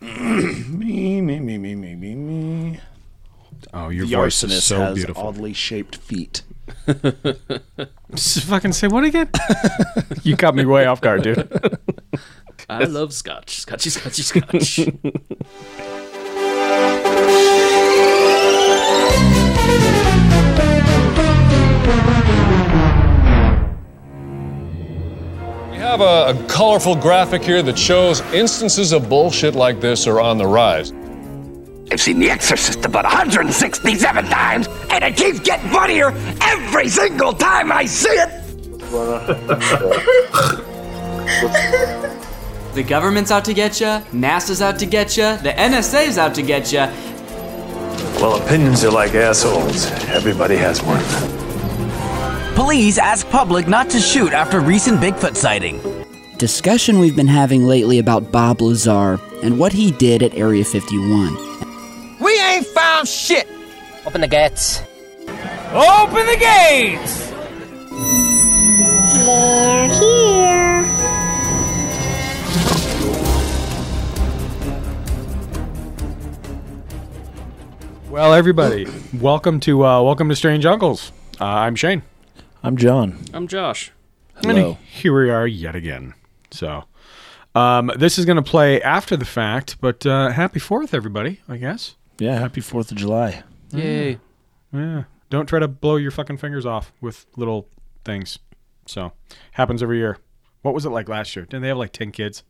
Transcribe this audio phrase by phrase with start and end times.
[0.00, 2.80] Me, me, me, me, me, me, me.
[3.74, 5.22] Oh, your The voice is arsonist so has beautiful.
[5.26, 6.42] oddly shaped feet.
[8.14, 9.28] Just fucking say what again?
[10.22, 11.48] you got me way off guard, dude.
[12.68, 13.60] I love scotch.
[13.60, 14.80] Scotchy, scotchy, scotch.
[25.98, 30.38] Have a, a colorful graphic here that shows instances of bullshit like this are on
[30.38, 30.92] the rise.
[31.90, 37.72] I've seen The Exorcist about 167 times, and it keeps getting funnier every single time
[37.72, 38.28] I see it.
[42.74, 46.42] The government's out to get you, NASA's out to get you, the NSA's out to
[46.42, 46.86] get you.
[48.20, 49.90] Well, opinions are like assholes.
[50.10, 51.02] Everybody has one.
[52.58, 55.80] Police ask public not to shoot after recent Bigfoot sighting.
[56.38, 62.18] Discussion we've been having lately about Bob Lazar and what he did at Area 51.
[62.18, 63.46] We ain't found shit.
[64.04, 64.80] Open the gates.
[65.70, 67.30] Open the gates!
[69.24, 70.84] They're here.
[78.10, 81.12] Well, everybody, welcome to uh, welcome to Strange Uncles.
[81.40, 82.02] Uh, I'm Shane.
[82.62, 83.18] I'm John.
[83.32, 83.92] I'm Josh.
[84.42, 84.70] Hello.
[84.70, 86.14] And here we are yet again.
[86.50, 86.84] So,
[87.54, 91.40] um, this is going to play after the fact, but uh, happy Fourth, everybody.
[91.48, 91.96] I guess.
[92.18, 93.44] Yeah, happy 4th of July.
[93.72, 94.18] Yay.
[94.72, 95.04] Yeah.
[95.30, 97.68] Don't try to blow your fucking fingers off with little
[98.04, 98.38] things.
[98.86, 99.12] So,
[99.52, 100.18] happens every year.
[100.62, 101.44] What was it like last year?
[101.44, 102.42] Didn't they have like ten kids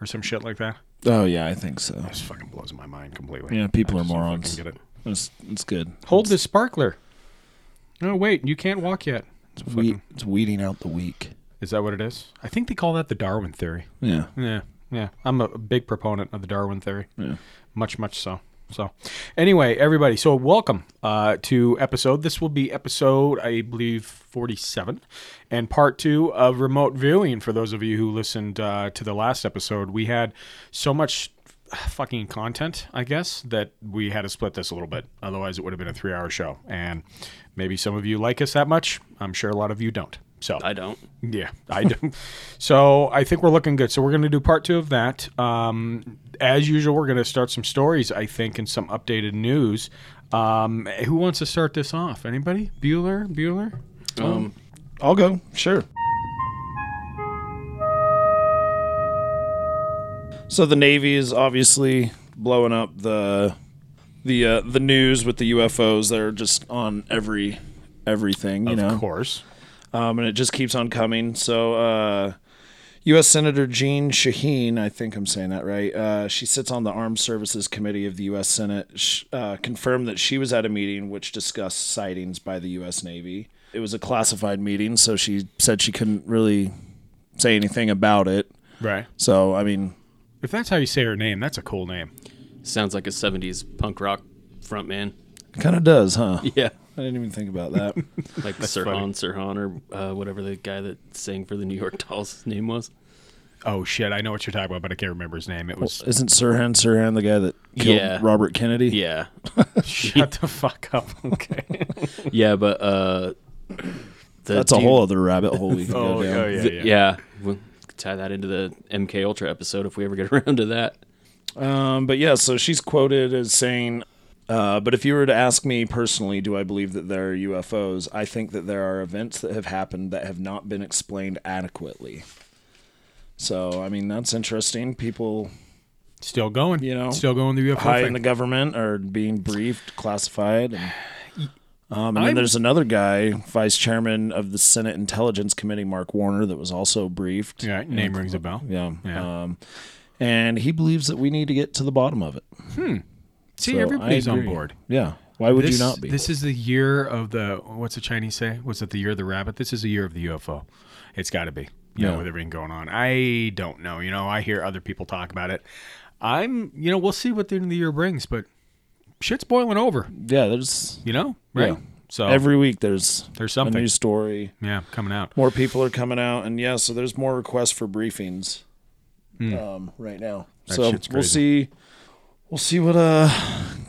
[0.00, 0.76] or some shit like that?
[1.06, 1.94] Oh, yeah, I think so.
[1.94, 3.56] This fucking blows my mind completely.
[3.56, 4.56] Yeah, people I are just don't morons.
[4.56, 4.76] Get it.
[5.04, 5.92] It's, it's good.
[6.06, 6.96] Hold this sparkler.
[8.02, 9.24] No, wait, you can't walk yet.
[9.56, 11.30] It's, we, it's weeding out the weak.
[11.60, 12.32] Is that what it is?
[12.42, 13.86] I think they call that the Darwin theory.
[14.00, 14.26] Yeah.
[14.36, 15.10] Yeah, yeah.
[15.24, 17.06] I'm a big proponent of the Darwin theory.
[17.16, 17.36] Yeah.
[17.76, 18.40] Much, much so.
[18.72, 18.90] So,
[19.36, 20.16] anyway, everybody.
[20.16, 22.22] So, welcome uh, to episode.
[22.22, 25.02] This will be episode, I believe, forty-seven,
[25.50, 27.38] and part two of remote viewing.
[27.38, 30.32] For those of you who listened uh, to the last episode, we had
[30.72, 31.32] so much
[31.68, 35.04] fucking content, I guess, that we had to split this a little bit.
[35.22, 36.58] Otherwise, it would have been a three-hour show.
[36.66, 37.02] And
[37.56, 39.00] maybe some of you like us that much.
[39.20, 40.18] I'm sure a lot of you don't.
[40.40, 40.98] So I don't.
[41.22, 42.10] yeah, I do.
[42.58, 43.92] so I think we're looking good.
[43.92, 45.28] So we're going to do part two of that.
[45.38, 49.88] Um, as usual, we're going to start some stories, I think, and some updated news.
[50.32, 52.26] Um, who wants to start this off?
[52.26, 52.70] Anybody?
[52.80, 53.26] Bueller?
[53.28, 53.78] Bueller?
[54.20, 54.52] Um,
[55.00, 55.40] I'll go.
[55.54, 55.84] Sure.
[60.48, 63.54] So the Navy is obviously blowing up the
[64.24, 66.10] the uh, the news with the UFOs.
[66.10, 67.58] They're just on every
[68.06, 68.88] everything, you of know.
[68.88, 69.42] Of course.
[69.92, 71.34] um, and it just keeps on coming.
[71.34, 72.32] So, uh,
[73.04, 73.26] U.S.
[73.26, 75.92] Senator Jeanne Shaheen, I think I'm saying that right.
[75.94, 78.48] Uh, she sits on the Armed Services Committee of the U.S.
[78.48, 78.88] Senate.
[78.94, 83.02] Sh- uh, confirmed that she was at a meeting which discussed sightings by the U.S.
[83.02, 83.48] Navy.
[83.72, 86.70] It was a classified meeting, so she said she couldn't really
[87.38, 88.50] say anything about it.
[88.80, 89.06] Right.
[89.16, 89.94] So, I mean,
[90.42, 92.10] If that's how you say her name, that's a cool name.
[92.62, 94.22] Sounds like a 70s punk rock
[94.64, 95.12] frontman.
[95.58, 96.40] kind of does, huh?
[96.54, 96.70] Yeah.
[96.94, 97.94] I didn't even think about that.
[98.44, 102.46] Like Sirhan, Sirhan, or uh, whatever the guy that sang for the New York Dolls'
[102.46, 102.90] name was.
[103.64, 104.12] Oh shit!
[104.12, 105.70] I know what you're talking about, but I can't remember his name.
[105.70, 108.18] It was Isn't Sirhan Sirhan the guy that killed Yeah.
[108.20, 108.88] Robert Kennedy?
[108.88, 109.26] Yeah.
[109.84, 111.08] shut the fuck up.
[111.24, 111.86] Okay.
[112.32, 113.34] Yeah, but uh,
[114.44, 116.36] the That's a whole other rabbit hole we can oh, go down.
[116.36, 116.82] oh, yeah, the- yeah.
[116.84, 117.16] yeah.
[117.42, 117.58] We'll
[117.96, 120.96] tie that into the MK Ultra episode if we ever get around to that.
[121.56, 124.02] Um, but yeah, so she's quoted as saying,
[124.48, 127.36] uh, "But if you were to ask me personally, do I believe that there are
[127.36, 128.08] UFOs?
[128.12, 132.24] I think that there are events that have happened that have not been explained adequately."
[133.36, 134.94] So, I mean, that's interesting.
[134.94, 135.50] People
[136.24, 136.82] Still going.
[136.82, 138.08] You know, still going the UFO high thing.
[138.08, 140.72] in the government are being briefed, classified.
[140.72, 141.50] And,
[141.90, 146.46] um, and then there's another guy, vice chairman of the Senate Intelligence Committee, Mark Warner,
[146.46, 147.64] that was also briefed.
[147.64, 148.62] Yeah, name rings a bell.
[148.66, 148.92] Yeah.
[149.04, 149.42] Yeah.
[149.42, 149.58] Um,
[150.22, 152.44] and he believes that we need to get to the bottom of it.
[152.74, 152.96] Hmm.
[153.56, 154.74] See, So, everybody's on board.
[154.88, 155.14] Yeah.
[155.38, 156.08] Why would this, you not be?
[156.08, 158.60] This is the year of the what's the Chinese say?
[158.64, 159.56] Was it the year of the rabbit?
[159.56, 160.64] This is the year of the UFO.
[161.16, 161.68] It's got to be.
[161.96, 162.16] You know, Yeah.
[162.18, 162.88] with everything going on.
[162.88, 163.98] I don't know.
[164.00, 165.62] You know, I hear other people talk about it.
[166.20, 166.70] I'm.
[166.74, 168.44] You know, we'll see what the end of the year brings, but
[169.20, 170.06] shit's boiling over.
[170.26, 171.72] yeah, there's You know, right?
[171.72, 171.76] Yeah.
[172.08, 173.80] So every week there's there's a something.
[173.80, 174.52] new story.
[174.60, 175.36] yeah, coming out.
[175.36, 178.62] More people are coming out, and yeah, so there's more requests for briefings
[179.58, 180.40] um, right now.
[180.40, 180.46] Hmm.
[180.68, 181.68] That so shit's we'll see.
[182.50, 183.28] We'll see what uh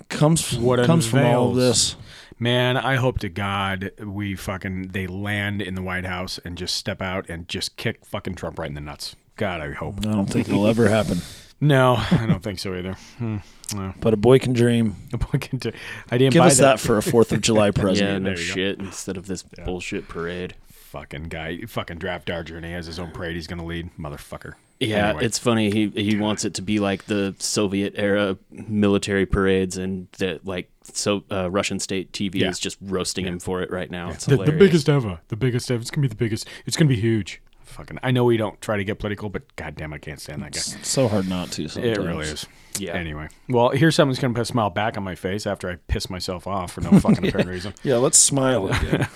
[0.10, 1.96] comes What comes from all of this.
[2.40, 6.76] Man, I hope to God we fucking they land in the White House and just
[6.76, 9.16] step out and just kick fucking Trump right in the nuts.
[9.36, 10.00] God, I hope.
[10.00, 11.20] I don't think it'll ever happen.
[11.62, 12.94] No, I don't think so either.
[13.18, 13.38] Hmm,
[13.74, 13.94] no.
[14.02, 14.96] But a boy can dream.
[15.14, 15.72] A boy can do-
[16.12, 18.24] I didn't Give buy us that for a Fourth of July Yeah, present.
[18.24, 18.54] no There you go.
[18.54, 18.80] shit.
[18.80, 20.56] Instead of this bullshit parade.
[20.94, 24.54] Fucking guy, fucking draft dodger, and he has his own parade he's gonna lead, motherfucker.
[24.80, 25.26] Yeah, Anyway.
[25.26, 25.72] it's funny.
[25.72, 30.70] He he wants it to be like the Soviet era military parades, and that like
[30.84, 32.50] so uh, Russian state TV Yeah.
[32.50, 34.12] is just roasting him for it right now.
[34.12, 35.20] It's the, the biggest ever.
[35.30, 35.82] The biggest ever.
[35.82, 36.48] It's gonna be the biggest.
[36.66, 37.42] It's gonna be huge.
[37.74, 38.00] Fucking.
[38.04, 40.60] I know we don't try to get political, but goddamn, I can't stand that guy.
[40.60, 41.68] It's so hard not to.
[41.68, 41.98] Sometimes.
[41.98, 42.46] It really is.
[42.80, 42.94] Yeah.
[42.94, 45.76] Anyway, well, here's something that's gonna put a smile back on my face after I
[45.88, 47.74] piss myself off for no fucking apparent reason.
[47.84, 49.08] Yeah, let's smile again.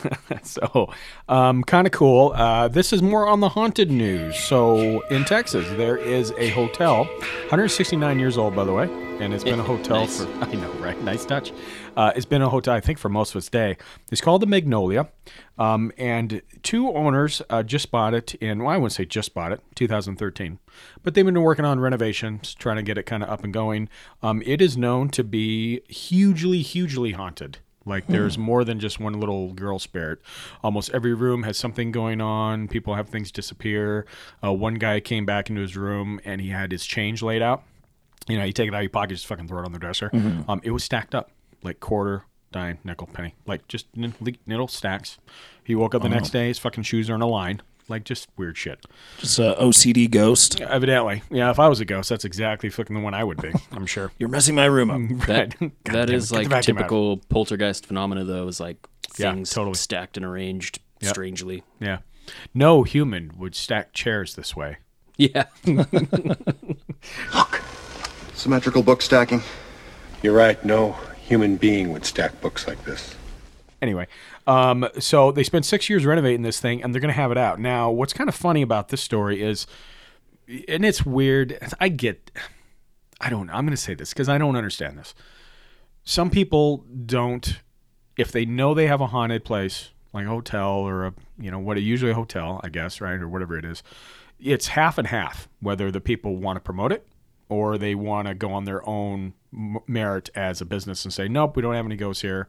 [0.43, 0.93] so,
[1.27, 2.33] um, kind of cool.
[2.35, 4.37] Uh, this is more on the haunted news.
[4.37, 8.89] So, in Texas, there is a hotel, 169 years old, by the way,
[9.19, 10.23] and it's been a hotel nice.
[10.23, 11.01] for, I know, right?
[11.01, 11.51] Nice touch.
[11.97, 13.75] Uh, it's been a hotel, I think, for most of its day.
[14.11, 15.09] It's called the Magnolia,
[15.57, 19.51] um, and two owners uh, just bought it in, well, I wouldn't say just bought
[19.51, 20.59] it, 2013,
[21.01, 23.89] but they've been working on renovations, trying to get it kind of up and going.
[24.21, 27.57] Um, it is known to be hugely, hugely haunted.
[27.83, 30.19] Like there's more than just one little girl spirit.
[30.61, 32.67] Almost every room has something going on.
[32.67, 34.05] People have things disappear.
[34.43, 37.63] Uh, one guy came back into his room and he had his change laid out.
[38.27, 39.79] You know, you take it out of your pocket, just fucking throw it on the
[39.79, 40.11] dresser.
[40.49, 41.31] Um, it was stacked up
[41.63, 44.13] like quarter, dime, nickel, penny, like just n-
[44.45, 45.17] little stacks.
[45.63, 48.29] He woke up the next day, his fucking shoes are in a line, like just
[48.37, 48.85] weird shit.
[49.19, 50.61] Just a OCD ghost.
[50.61, 51.49] Evidently, yeah.
[51.51, 53.51] If I was a ghost, that's exactly fucking the one I would be.
[53.71, 54.11] I'm sure.
[54.19, 55.01] You're messing my room up.
[55.27, 56.79] That, God that damn it, is get the like vacuum out.
[56.81, 58.47] typical poltergeist phenomena, though.
[58.47, 58.77] Is like
[59.17, 59.75] Yeah, things totally.
[59.75, 61.09] stacked and arranged Yep.
[61.11, 61.63] strangely.
[61.79, 61.99] Yeah.
[62.55, 64.77] No human would stack chairs this way.
[65.17, 67.61] Yeah, Look.
[68.33, 69.41] Symmetrical book stacking.
[70.21, 70.95] You're right, no
[71.27, 73.15] human being would stack books like this.
[73.81, 74.07] Anyway,
[74.47, 77.37] um, so they spent six years renovating this thing, and they're going to have it
[77.37, 77.91] out now.
[77.91, 79.67] What's kind of funny about this story is,
[80.67, 81.59] and it's weird.
[81.79, 82.31] I get,
[83.19, 83.49] I don't.
[83.49, 85.13] I'm going to say this because I don't understand this.
[86.05, 87.59] Some people don't,
[88.15, 91.59] if they know they have a haunted place, like a hotel or a, you know,
[91.59, 93.83] what usually a hotel, I guess, right, or whatever it is.
[94.39, 97.05] It's half and half whether the people want to promote it
[97.49, 101.55] or they want to go on their own merit as a business and say, nope,
[101.55, 102.47] we don't have any ghosts here.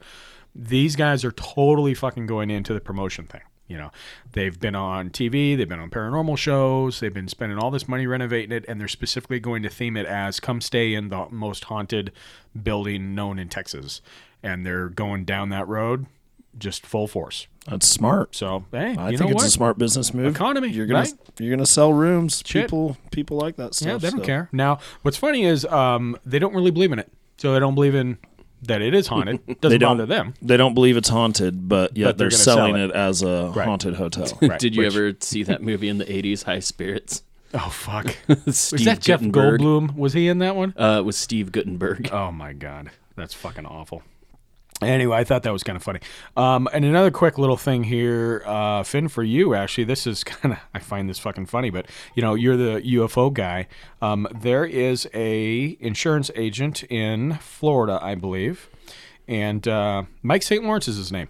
[0.54, 3.42] These guys are totally fucking going into the promotion thing.
[3.68, 3.90] You know,
[4.32, 8.06] they've been on TV, they've been on paranormal shows, they've been spending all this money
[8.06, 11.64] renovating it, and they're specifically going to theme it as come stay in the most
[11.64, 12.10] haunted
[12.60, 14.00] building known in Texas.
[14.42, 16.06] And they're going down that road
[16.58, 17.46] just full force.
[17.68, 18.34] That's smart.
[18.34, 19.46] So, hey, I you think know it's what?
[19.46, 20.34] a smart business move.
[20.34, 21.12] Economy, You're gonna right?
[21.38, 22.42] you're gonna sell rooms.
[22.46, 22.66] Shit.
[22.66, 23.86] People people like that stuff.
[23.88, 24.24] Yeah, they don't so.
[24.26, 24.48] care.
[24.52, 27.10] Now, what's funny is um, they don't really believe in it.
[27.36, 28.18] So they don't believe in
[28.62, 29.44] that it is haunted.
[29.60, 30.34] Doesn't They don't bother them.
[30.42, 32.90] They don't believe it's haunted, but yet But they're they're, gonna sell selling it.
[32.90, 32.96] it.
[32.96, 33.66] as a Right.
[33.66, 34.26] haunted hotel.
[34.42, 37.22] Right, Did you which- ever see that movie in the '80s, High Spirits?
[37.54, 38.14] Oh fuck!
[38.46, 39.94] Was Steve that Jeff Goldblum?
[39.96, 40.74] Was he in that one?
[40.76, 42.10] Uh, it was Steve Guttenberg.
[42.12, 44.02] Oh my god, that's fucking awful.
[44.80, 46.00] Anyway, I thought that was kind of funny.
[46.36, 50.54] Um, and another quick little thing here, uh, Finn, for you actually, this is kind
[50.54, 53.66] of I find this fucking funny, but you know you're the UFO guy.
[54.00, 58.68] Um, there is a insurance agent in Florida, I believe,
[59.26, 60.62] and uh, Mike St.
[60.62, 61.28] Lawrence is his name.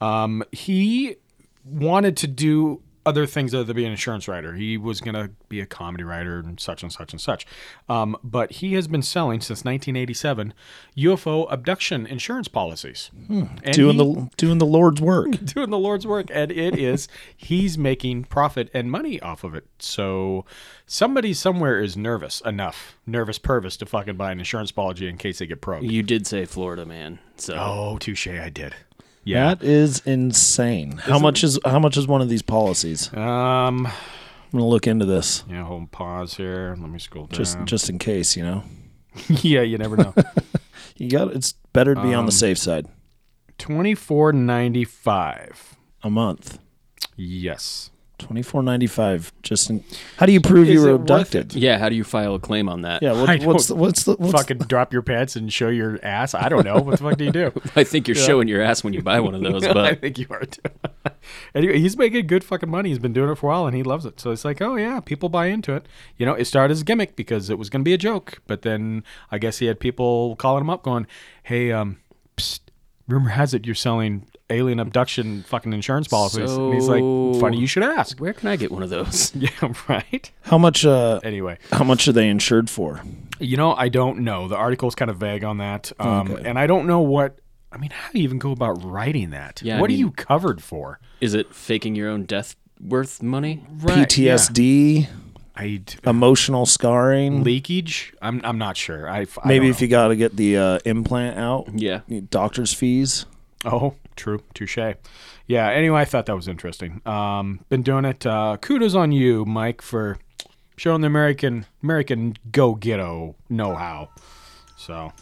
[0.00, 1.16] Um, he
[1.64, 4.54] wanted to do other things other than be an insurance writer.
[4.54, 7.46] He was going to be a comedy writer and such and such and such.
[7.88, 10.52] Um, but he has been selling since 1987
[10.98, 13.10] UFO abduction insurance policies.
[13.28, 15.30] And doing he- the doing the Lord's work.
[15.44, 19.66] doing the Lord's work, and it is he's making profit and money off of it.
[19.78, 20.44] So
[20.86, 25.38] somebody somewhere is nervous enough, nervous pervis to fucking buy an insurance policy in case
[25.38, 25.84] they get probed.
[25.90, 27.18] You did say Florida, man.
[27.36, 28.26] So Oh, touche!
[28.28, 28.74] I did.
[29.30, 29.54] Yeah.
[29.54, 30.98] That is insane.
[30.98, 33.12] How much is how much is one of these policies?
[33.14, 33.86] Um.
[34.52, 35.62] I'm gonna look into this Yeah.
[35.64, 36.76] Hold pause here.
[36.80, 37.36] Let me scroll down.
[37.36, 38.36] just just in case.
[38.36, 38.62] You know,
[39.28, 40.12] yeah, you never know.
[40.96, 42.86] you got it's better to be on Um, the safe side.
[43.58, 45.76] Twenty four ninety five.
[46.02, 46.58] A month,
[47.16, 47.90] Yes.
[48.20, 49.32] Twenty four ninety five.
[49.42, 49.82] Just in,
[50.16, 51.54] how do you prove Is you were it worth abducted?
[51.54, 53.02] yeah, how do you file a claim on that?
[53.02, 55.68] Yeah, I what, what's the, don't what's the what's Fucking drop your pants and show
[55.68, 56.34] your ass.
[56.34, 56.80] I don't know.
[56.80, 57.52] What the fuck do you do?
[57.76, 60.18] I think you're showing your ass when you buy one of those, I but think
[60.18, 60.62] you are too.
[61.54, 62.90] anyway, he's making good fucking money.
[62.90, 64.20] He's been doing it for a while and he loves it.
[64.20, 65.86] So it's like, oh yeah, people buy into it.
[66.16, 68.40] You know, it started as a gimmick because it was going to be a joke,
[68.46, 71.06] but then I guess he had people calling him up going,
[71.42, 71.98] "Hey, um,
[72.36, 72.60] psst,
[73.08, 77.02] rumor has it you're selling alien abduction fucking insurance policies." and he's like,
[77.40, 79.32] "Funny you should ask." where can I get one of those?
[79.40, 79.50] Yeah,
[79.88, 80.30] right.
[80.42, 83.00] how much uh Anyway, how much are they insured for?
[83.38, 84.48] you know, I don't know.
[84.48, 86.48] The article's kind of vague on that, um, Okay.
[86.48, 87.38] and I don't know what.
[87.72, 89.62] I mean, how do you even go about writing that?
[89.62, 90.98] Yeah, I what mean- are you covered for?
[91.20, 93.62] Is it faking your own death worth money?
[93.80, 94.34] Right, yeah.
[94.34, 95.08] PTSD.
[95.56, 97.44] I Emotional scarring.
[97.44, 98.12] leakage.
[98.22, 99.08] I'm I'm not sure.
[99.10, 101.68] I, I Maybe if you got to get the uh, implant out.
[101.74, 102.00] Yeah.
[102.30, 103.26] Doctor's fees.
[103.64, 104.42] Oh, true.
[104.54, 104.78] Touche.
[105.46, 105.68] Yeah.
[105.68, 107.00] Anyway, I thought that was interesting.
[107.06, 108.24] Um, been doing it.
[108.24, 110.18] Uh, kudos on you, Mike, for
[110.76, 114.10] showing the American American go ghetto know how.
[114.76, 115.12] So,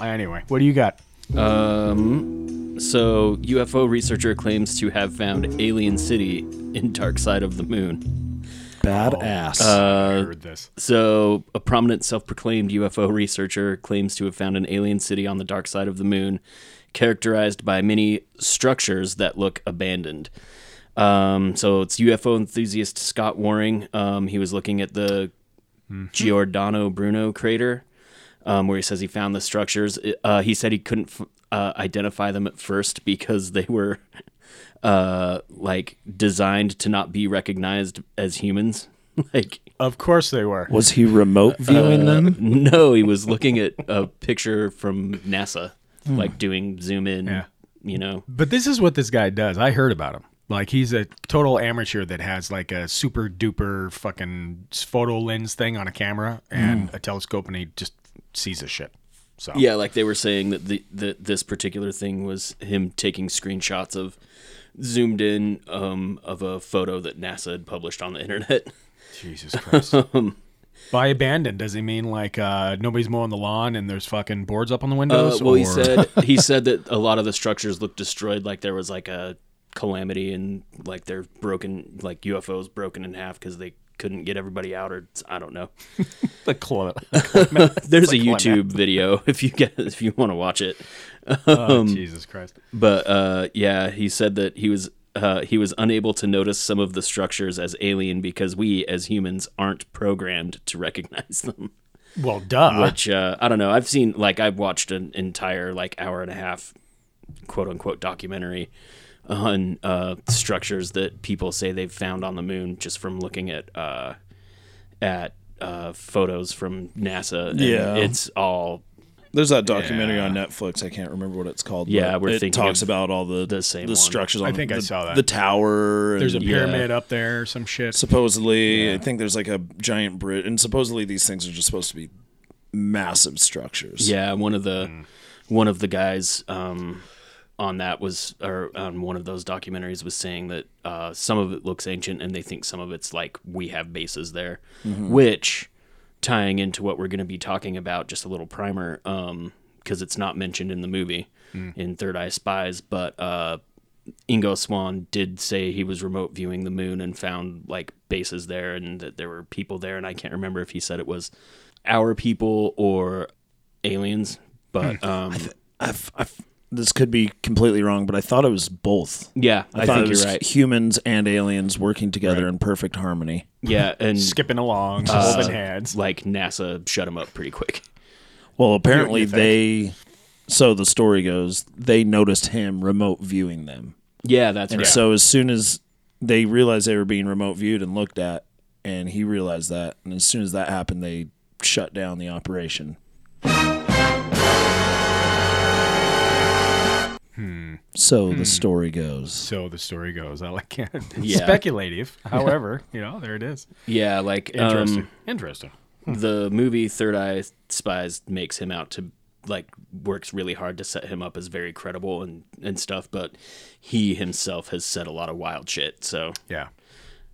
[0.00, 1.00] anyway, what do you got?
[1.36, 6.40] Um, so UFO researcher claims to have found alien city
[6.74, 8.22] in dark side of the moon.
[8.82, 9.60] Badass.
[9.60, 10.70] Uh, heard this.
[10.76, 15.44] So, a prominent self-proclaimed UFO researcher claims to have found an alien city on the
[15.44, 16.40] dark side of the moon,
[16.92, 20.30] characterized by many structures that look abandoned.
[20.96, 23.88] Um, so it's UFO enthusiast Scott Waring.
[23.92, 25.30] Um, he was looking at the
[26.12, 27.84] Giordano Bruno crater,
[28.44, 29.98] um, where he says he found the structures.
[30.24, 33.98] Uh, he said he couldn't f- uh, identify them at first because they were
[34.82, 38.88] uh, like designed to not be recognized as humans.
[39.34, 40.66] like Of course they were.
[40.70, 42.36] Was he remote viewing uh, them?
[42.38, 45.72] No, he was looking at a picture from NASA,
[46.06, 46.16] Hmm.
[46.16, 47.26] like doing zoom in.
[47.26, 47.44] Yeah.
[47.84, 49.58] You know, But this is what this guy does.
[49.58, 50.22] I heard about him.
[50.48, 55.76] Like he's a total amateur that has like a super duper fucking photo lens thing
[55.76, 57.94] on a camera and a telescope, and he just
[58.34, 58.92] sees a shit.
[59.38, 63.26] So yeah, like they were saying that the, the this particular thing was him taking
[63.28, 64.16] screenshots of
[64.80, 68.68] zoomed in um, of a photo that NASA had published on the internet.
[69.20, 69.94] Jesus Christ.
[70.90, 74.70] By abandoned, does he mean like uh, nobody's mowing the lawn and there's fucking boards
[74.72, 75.42] up on the Uh, windows?
[75.42, 78.74] well, he said he said that a lot of the structures looked destroyed, like there
[78.74, 79.36] was like a
[79.74, 84.74] calamity and like they're broken, like UFOs broken in half because they couldn't get everybody
[84.74, 85.70] out, or I don't know.
[86.44, 88.40] the clo- There's a the climate.
[88.42, 90.76] YouTube video if you get if you want to watch it.
[91.46, 92.58] Oh, Um, Jesus Christ.
[92.72, 96.78] But uh, yeah, he said that he was uh, he was unable to notice some
[96.78, 101.72] of the structures as alien because we as humans aren't programmed to recognize them.
[102.20, 102.80] Well, duh.
[102.82, 103.70] Which uh, I don't know.
[103.70, 106.74] I've seen like I've watched an entire like hour and a half,
[107.46, 108.70] quote unquote documentary
[109.28, 113.74] on uh, structures that people say they've found on the moon just from looking at
[113.76, 114.14] uh,
[115.00, 117.50] at uh, photos from NASA.
[117.50, 117.94] And Yeah.
[117.96, 118.82] it's all
[119.32, 120.84] There's that documentary on Netflix.
[120.84, 121.88] I can't remember what it's called.
[121.88, 123.96] Yeah, but we're it thinking talks of about all the the same the one.
[123.96, 124.42] structures.
[124.42, 125.16] On I think I saw that.
[125.16, 126.18] the tower.
[126.18, 127.94] There's a and- pyramid up there, some shit.
[127.94, 131.88] Supposedly, I think there's like a giant bridge, and supposedly these things are just supposed
[131.90, 132.10] to be
[132.72, 134.08] massive structures.
[134.08, 135.04] Yeah, one of the Mm.
[135.48, 137.02] one of the guys um,
[137.58, 141.52] on that was or on one of those documentaries was saying that uh, some of
[141.52, 145.08] it looks ancient and they think some of it's like we have bases there, Mhm.
[145.08, 145.70] which
[146.22, 149.00] tying into what we're going to be talking about, just a little primer,
[149.78, 151.76] because it's not mentioned in the movie Mm.
[151.76, 153.58] in Third Eye Spies, but uh,
[154.26, 158.74] Ingo Swann did say he was remote viewing the moon and found like bases there
[158.74, 161.30] and that there were people there, and I can't remember if he said it was
[161.84, 163.28] our people or
[163.84, 164.38] aliens,
[164.72, 165.08] but Hmm.
[165.08, 165.36] um,
[165.78, 166.40] I've, I've,
[166.72, 169.30] this could be completely wrong, but I thought it was both.
[169.34, 170.42] Yeah, I thought think it was you're right.
[170.42, 173.46] Humans and aliens working together in perfect harmony.
[173.60, 175.94] yeah, and Skipping along, uh, holding hands.
[175.94, 177.82] Like NASA shut him up pretty quick.
[178.56, 179.94] Well, apparently they.
[180.48, 183.94] So the story goes, they noticed him remote viewing them.
[184.24, 184.76] Yeah, that's right.
[184.76, 184.92] and right.
[184.92, 185.80] so as soon as
[186.20, 188.44] they realized they were being remote viewed and looked at,
[188.84, 191.28] and he realized that, and as soon as that happened, they
[191.62, 192.96] shut down the operation.
[197.94, 199.32] So the story goes.
[199.32, 200.42] So the story goes.
[200.42, 200.90] I like it.
[201.18, 201.38] Yeah.
[201.38, 202.16] Speculative.
[202.24, 203.66] However, you know, there it is.
[203.86, 205.02] Yeah, like Interesting.
[205.02, 205.70] um, Interesting.
[206.06, 209.10] The movie Third Eye Spies makes him out to
[209.46, 209.68] like
[210.04, 213.36] works really hard to set him up as very credible and and stuff, but
[213.80, 216.04] he himself has said a lot of wild shit.
[216.04, 216.68] So Yeah.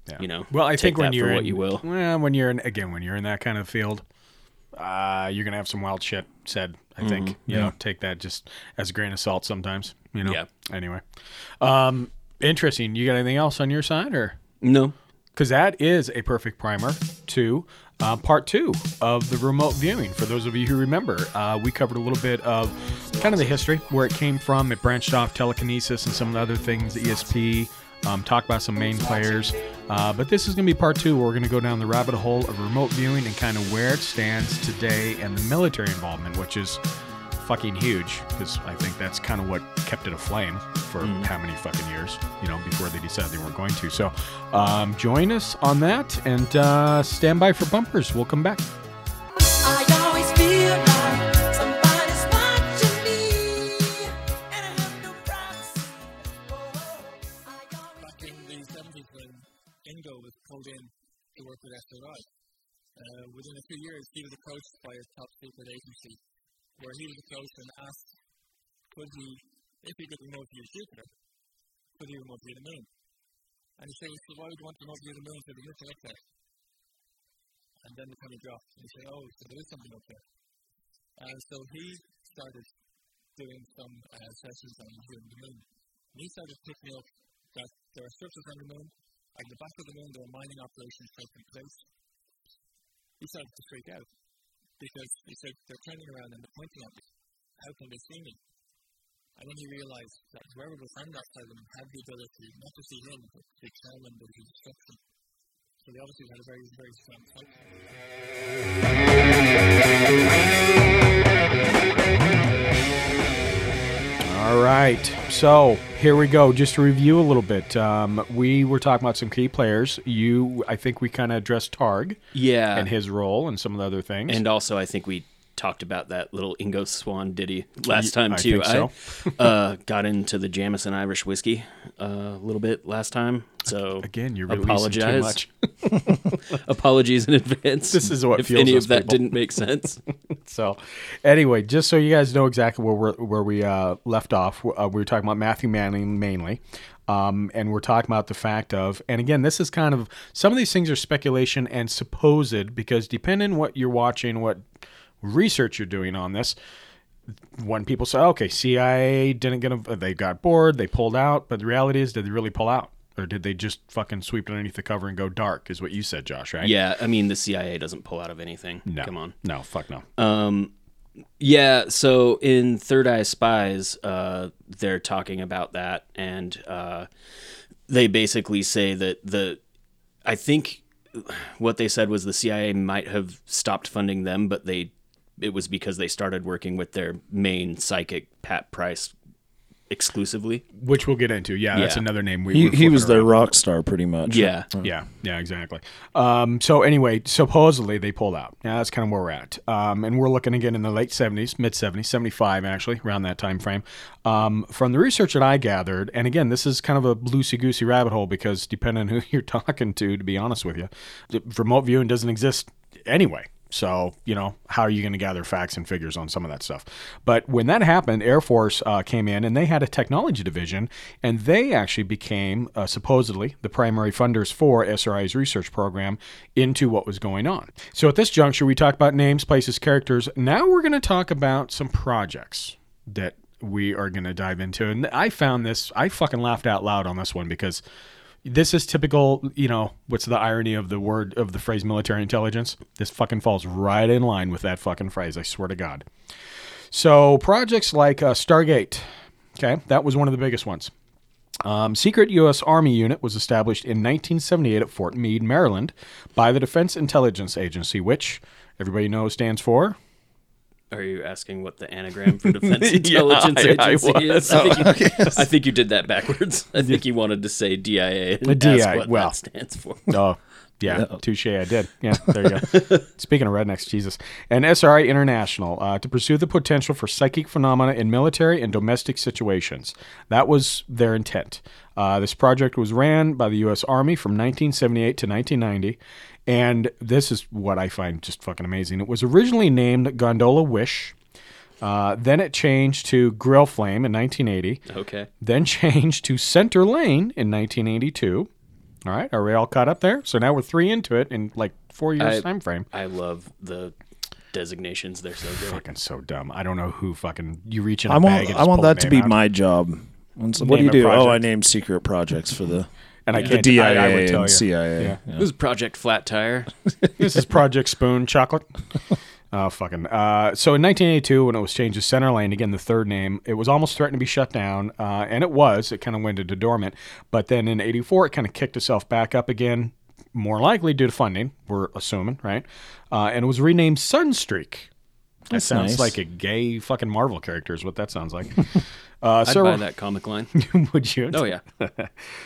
[0.08, 0.16] Yeah.
[0.20, 1.80] you know, Well, I think when you're in, what you will.
[1.84, 4.02] Well, when you're in again, when you're in that kind of field,
[4.78, 6.76] uh, you're gonna have some wild shit said.
[6.96, 7.36] I think Mhm.
[7.46, 7.60] you Yeah.
[7.60, 9.94] know, take that just as a grain of salt sometimes.
[10.12, 10.32] You know.
[10.32, 10.44] Yeah.
[10.72, 11.00] Anyway,
[11.60, 12.94] um, interesting.
[12.96, 14.92] You got anything else on your side, or No.
[15.26, 16.92] because that is a perfect primer
[17.28, 17.66] to
[18.00, 20.12] uh, part two of the remote viewing.
[20.12, 22.70] For those of you who remember, uh, we covered a little bit of
[23.20, 24.70] kind of the history, where it came from.
[24.70, 27.68] It branched off telekinesis and some of the other things, ESP.
[28.06, 29.52] Um, talk about some main players.
[29.88, 31.78] Uh, but this is going to be part two where we're going to go down
[31.78, 35.42] the rabbit hole of remote viewing and kind of where it stands today and the
[35.48, 36.78] military involvement, which is
[37.48, 40.58] fucking huge because I think that's kind of what kept it aflame
[40.90, 43.88] for how many fucking years, you know, before they decided they weren't going to.
[43.88, 44.12] So
[44.52, 48.14] um, join us on that and uh, stand by for bumpers.
[48.14, 48.60] We'll come back.
[61.78, 62.20] SRI,
[62.98, 66.14] Uh, within a few years, he was approached by a top secret agency
[66.82, 68.10] where he was approached and asked,
[68.90, 69.28] could he,
[69.86, 71.06] if he could remote view Jupiter,
[71.94, 72.84] could he remote view the moon?
[73.78, 75.38] And he said, well, why would you want to remote view the moon?
[75.46, 76.22] So there's nothing up there.
[77.86, 80.24] And then the penny dropped, and he said, oh, so there is something up there.
[81.18, 81.84] And so he
[82.34, 82.66] started
[83.38, 85.56] doing some uh, sessions on the moon.
[86.10, 87.06] And he started picking up
[87.54, 88.86] that there are structures on the moon,
[89.38, 91.76] at the back of the moon there are mining operations taking place.
[93.22, 94.08] He started to freak out
[94.82, 97.04] because he said they're turning around and they're pointing at me.
[97.58, 98.34] How can they see me?
[99.38, 102.46] And then he realized that whoever was on that side of him had the ability
[102.58, 104.98] not to see him, but to determine the destruction.
[105.78, 107.54] So they obviously had a very, very strong fight.
[114.48, 115.04] All right.
[115.28, 116.54] So here we go.
[116.54, 117.76] Just to review a little bit.
[117.76, 120.00] Um, we were talking about some key players.
[120.06, 122.16] You, I think we kind of addressed Targ.
[122.32, 122.78] Yeah.
[122.78, 124.34] And his role and some of the other things.
[124.34, 125.24] And also, I think we
[125.58, 128.62] talked about that little Ingo Swann ditty last time I too.
[128.62, 128.90] think so.
[129.38, 131.64] I uh, got into the Jameson Irish whiskey
[132.00, 135.22] uh, a little bit last time, so Again, you're releasing too apologize.
[135.22, 135.50] much.
[136.68, 137.92] Apologies in advance.
[137.92, 139.10] This is what if any of that people.
[139.10, 140.00] didn't make sense.
[140.46, 140.76] so,
[141.24, 144.88] anyway, just so you guys know exactly where we're, where we uh, left off, uh,
[144.90, 146.60] we were talking about Matthew Manning mainly.
[147.08, 150.52] Um, and we're talking about the fact of, and again, this is kind of some
[150.52, 154.58] of these things are speculation and supposed because depending what you're watching, what
[155.22, 156.54] research you're doing on this,
[157.62, 161.60] when people say, okay, CIA didn't get a, they got bored, they pulled out, but
[161.60, 162.90] the reality is, did they really pull out?
[163.16, 165.90] Or did they just fucking sweep it underneath the cover and go dark, is what
[165.90, 166.68] you said, Josh, right?
[166.68, 168.80] Yeah, I mean the CIA doesn't pull out of anything.
[168.84, 169.04] No.
[169.04, 169.34] Come on.
[169.42, 170.02] No, fuck no.
[170.16, 170.72] Um,
[171.40, 171.88] yeah.
[171.88, 177.06] So in Third Eye Spies, uh, they're talking about that, and uh,
[177.88, 179.58] they basically say that the,
[180.24, 180.84] I think,
[181.58, 184.92] what they said was the CIA might have stopped funding them, but they,
[185.40, 189.14] it was because they started working with their main psychic Pat Price
[189.90, 190.64] exclusively.
[190.82, 191.54] Which we'll get into.
[191.56, 194.36] Yeah, that's another name we He, he was flipping their rock star, pretty much.
[194.36, 194.64] Yeah.
[194.82, 195.80] Yeah, yeah, exactly.
[196.14, 198.56] Um, so anyway, supposedly they pulled out.
[198.64, 199.58] Yeah, that's kind of where we're at.
[199.66, 203.22] Um, and we're looking again in the late seventies, mid seventies, seventy five actually, around
[203.22, 203.82] that time frame.
[204.24, 207.58] Um, from the research that I gathered, and again, this is kind of a loosey
[207.58, 210.88] goosey rabbit hole because depending on who you're talking to, to be honest with you,
[211.56, 212.70] remote viewing doesn't exist
[213.06, 213.46] anyway.
[213.70, 216.50] So, you know, how are you going to gather facts and figures on some of
[216.50, 216.84] that stuff?
[217.24, 220.88] But when that happened, Air Force uh, came in and they had a technology division,
[221.22, 226.18] and they actually became uh, supposedly the primary funders for SRI's research program
[226.56, 227.68] into what was going on.
[227.92, 230.28] So at this juncture, we talked about names, places, characters.
[230.34, 232.76] Now we're going to talk about some projects
[233.06, 234.88] that we are going to dive into.
[234.88, 237.82] And I found this, I fucking laughed out loud on this one because
[238.48, 242.22] this is typical, you know, what's the irony of the word of the phrase military
[242.22, 242.76] intelligence?
[242.98, 246.04] This fucking falls right in line with that fucking phrase, I swear to God.
[246.90, 249.00] So, projects like uh, Stargate,
[249.58, 250.90] okay, that was one of the biggest ones.
[251.64, 252.62] Um, secret U.S.
[252.62, 255.92] Army unit was established in 1978 at Fort Meade, Maryland,
[256.34, 258.40] by the Defense Intelligence Agency, which
[258.78, 259.96] everybody knows stands for.
[260.90, 264.50] Are you asking what the anagram for Defense Yeah, Intelligence I- I Agency is?
[264.50, 264.52] was.
[264.52, 266.66] I think, you, Oh, I think you did that backwards.
[266.72, 269.28] I think you wanted to say DIA and DI, ask what well.
[269.28, 269.96] that stands for.
[270.14, 270.38] Oh,
[270.80, 271.46] yeah, touche.
[271.46, 271.88] I did.
[272.00, 272.98] Yeah, there you go.
[273.18, 274.16] Speaking of rednecks, Jesus.
[274.48, 279.18] And SRI International uh, to pursue the potential for psychic phenomena in military and domestic
[279.18, 279.92] situations.
[280.28, 281.60] That was their intent.
[281.96, 283.82] Uh, this project was ran by the U.S.
[283.84, 285.98] Army from 1978 to 1990.
[286.48, 289.00] And this is what I find just fucking amazing.
[289.02, 291.14] It was originally named Gondola Wish.
[291.82, 294.80] Uh, then it changed to Grill Flame in 1980.
[294.98, 295.26] Okay.
[295.42, 298.48] Then changed to Center Lane in 1982.
[299.06, 300.22] All right, are we all caught up there?
[300.24, 302.86] So now we're three into it in like four years I- time frame.
[302.92, 303.92] I love the
[304.52, 305.20] designations.
[305.22, 305.70] They're so good.
[305.70, 306.50] Fucking so dumb.
[306.52, 308.10] I don't know who fucking you reach in.
[308.10, 309.28] I a want bag and I want pull that to be out.
[309.28, 309.96] my job.
[310.34, 311.06] When some- what do you a do?
[311.06, 311.42] Oh, I project.
[311.44, 312.88] named secret projects for the
[313.28, 314.56] And I the can't- DIA I- I would tell and you.
[314.56, 315.02] CIA.
[315.04, 315.16] Yeah.
[315.26, 316.66] This is Project Flat Tire.
[317.18, 318.64] this is Project Spoon Chocolate.
[319.50, 320.06] Oh, fucking.
[320.08, 323.40] Uh, so in 1982, when it was changed to Center Lane, again, the third name,
[323.46, 324.92] it was almost threatened to be shut down.
[324.98, 325.90] Uh, and it was.
[325.90, 326.94] It kind of went into dormant.
[327.30, 329.92] But then in 84, it kind of kicked itself back up again,
[330.34, 332.66] more likely due to funding, we're assuming, right?
[333.10, 334.90] Uh, and it was renamed Sunstreak.
[335.44, 335.98] That That's sounds nice.
[335.98, 338.48] like a gay fucking Marvel character, is what that sounds like.
[339.22, 340.46] Uh, I'd several- buy that comic line.
[340.92, 341.30] Would you?
[341.34, 341.60] Oh yeah.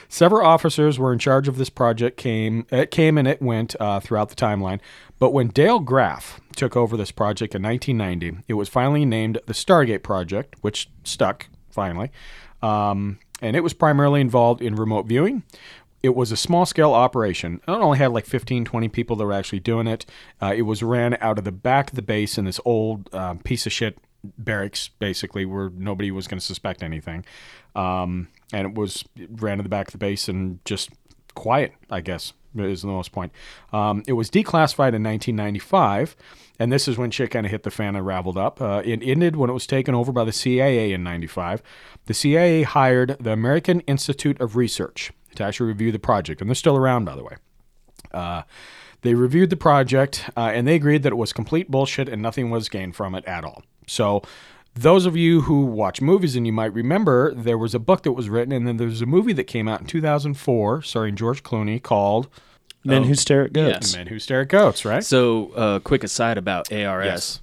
[0.09, 2.17] Several officers were in charge of this project.
[2.17, 4.81] Came it came and it went uh, throughout the timeline.
[5.19, 9.53] But when Dale Graff took over this project in 1990, it was finally named the
[9.53, 12.11] Stargate Project, which stuck finally.
[12.63, 15.43] Um, and it was primarily involved in remote viewing
[16.03, 17.61] it was a small scale operation.
[17.67, 20.05] It only had like 15, 20 people that were actually doing it.
[20.41, 23.39] Uh, it was ran out of the back of the base in this old um,
[23.39, 27.25] piece of shit barracks, basically, where nobody was going to suspect anything.
[27.75, 30.91] Um, and it was ran to the back of the base and just
[31.35, 33.33] quiet, I guess, is the most point.
[33.73, 36.17] Um, it was declassified in 1995,
[36.59, 38.61] and this is when shit kind of hit the fan and raveled up.
[38.61, 41.63] Uh, it ended when it was taken over by the CIA in 95.
[42.07, 46.55] The CIA hired the American Institute of Research to actually review the project, and they're
[46.55, 47.37] still around, by the way.
[48.13, 48.43] Uh,
[49.03, 52.51] they reviewed the project uh, and they agreed that it was complete bullshit and nothing
[52.51, 53.63] was gained from it at all.
[53.87, 54.23] So,
[54.75, 58.13] those of you who watch movies and you might remember, there was a book that
[58.13, 61.43] was written, and then there was a movie that came out in 2004 starring George
[61.43, 62.29] Clooney called
[62.85, 63.95] Men Who Stare at Goats.
[63.95, 65.05] Men Who Stare at Goats, right?
[65.05, 67.05] So, uh, quick aside about ARS.
[67.05, 67.41] Yes.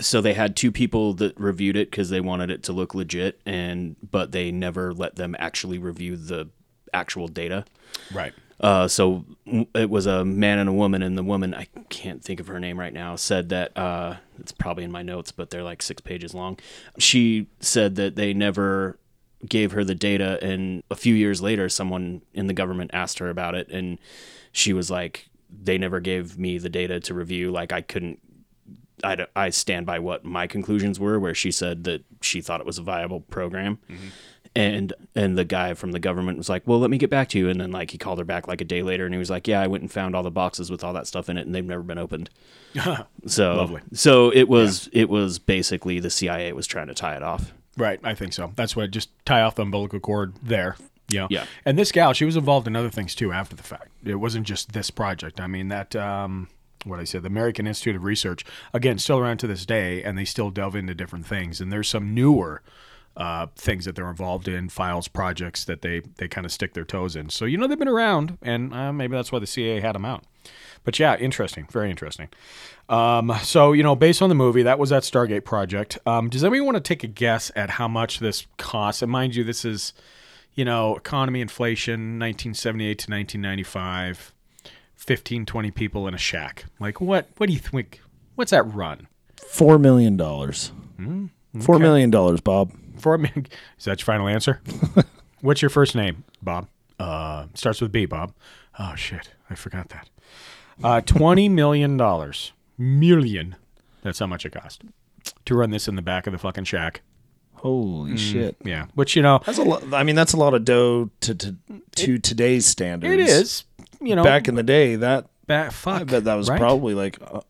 [0.00, 3.40] So they had two people that reviewed it because they wanted it to look legit,
[3.44, 6.48] and but they never let them actually review the
[6.92, 7.64] actual data.
[8.12, 8.32] Right.
[8.60, 9.24] Uh, so
[9.74, 12.58] it was a man and a woman, and the woman I can't think of her
[12.58, 16.00] name right now said that uh, it's probably in my notes, but they're like six
[16.00, 16.58] pages long.
[16.98, 18.98] She said that they never
[19.46, 23.30] gave her the data, and a few years later, someone in the government asked her
[23.30, 23.98] about it, and
[24.50, 27.50] she was like, "They never gave me the data to review.
[27.50, 28.20] Like I couldn't."
[29.04, 32.66] I, I stand by what my conclusions were, where she said that she thought it
[32.66, 33.78] was a viable program
[34.54, 37.38] and and the guy from the government was like, "Well, let me get back to
[37.38, 39.30] you." And then like he called her back like a day later, and he was
[39.30, 41.46] like, "Yeah, I went and found all the boxes with all that stuff in it,
[41.46, 42.30] and they've never been opened."
[43.26, 43.82] so Lovely.
[43.92, 47.52] So it was it was basically the CIA was trying to tie it off.
[47.76, 48.52] Right, I think so.
[48.56, 50.76] That's what just tie off the umbilical cord there.
[51.12, 51.28] Know?
[51.30, 51.46] Yeah.
[51.64, 53.88] And this gal, she was involved in other things too after the fact.
[54.04, 55.40] It wasn't just this project.
[55.40, 56.48] I mean that um
[56.84, 60.16] what I said, the American Institute of Research, again, still around to this day, and
[60.16, 61.60] they still delve into different things.
[61.60, 62.62] And there's some newer
[63.18, 66.84] uh, things that they're involved in, files, projects that they they kind of stick their
[66.84, 67.28] toes in.
[67.28, 70.04] So you know they've been around, and uh, maybe that's why the CIA had them
[70.04, 70.24] out.
[70.84, 72.28] But yeah, interesting, very interesting.
[72.88, 75.98] Um, so you know, based on the movie, that was that Stargate project.
[76.06, 79.02] Um, does anybody want to take a guess at how much this costs?
[79.02, 79.92] And mind you, this is
[80.54, 84.32] you know economy, inflation, 1978 to 1995,
[84.94, 86.66] 15, 20 people in a shack.
[86.78, 87.28] Like what?
[87.36, 88.00] What do you think?
[88.36, 89.08] What's that run?
[89.48, 90.70] Four million dollars.
[91.60, 91.82] Four okay.
[91.82, 92.72] million dollars, Bob.
[92.98, 93.46] Four million.
[93.78, 94.60] Is that your final answer?
[95.40, 96.68] What's your first name, Bob?
[96.98, 98.32] Uh, starts with B, Bob.
[98.78, 100.08] Oh shit, I forgot that.
[100.82, 102.52] Uh, twenty million dollars.
[102.76, 103.56] Million.
[104.02, 104.82] That's how much it cost
[105.44, 107.02] to run this in the back of the fucking shack.
[107.54, 108.56] Holy Mm, shit!
[108.64, 109.92] Yeah, which you know, That's a lot.
[109.92, 111.56] I mean, that's a lot of dough to to,
[111.96, 113.12] to today's standards.
[113.12, 113.64] it is.
[114.00, 115.72] You know, back in the day, that back.
[115.72, 116.00] Fuck.
[116.02, 116.58] I bet that was right?
[116.58, 117.18] probably like.
[117.20, 117.40] Uh,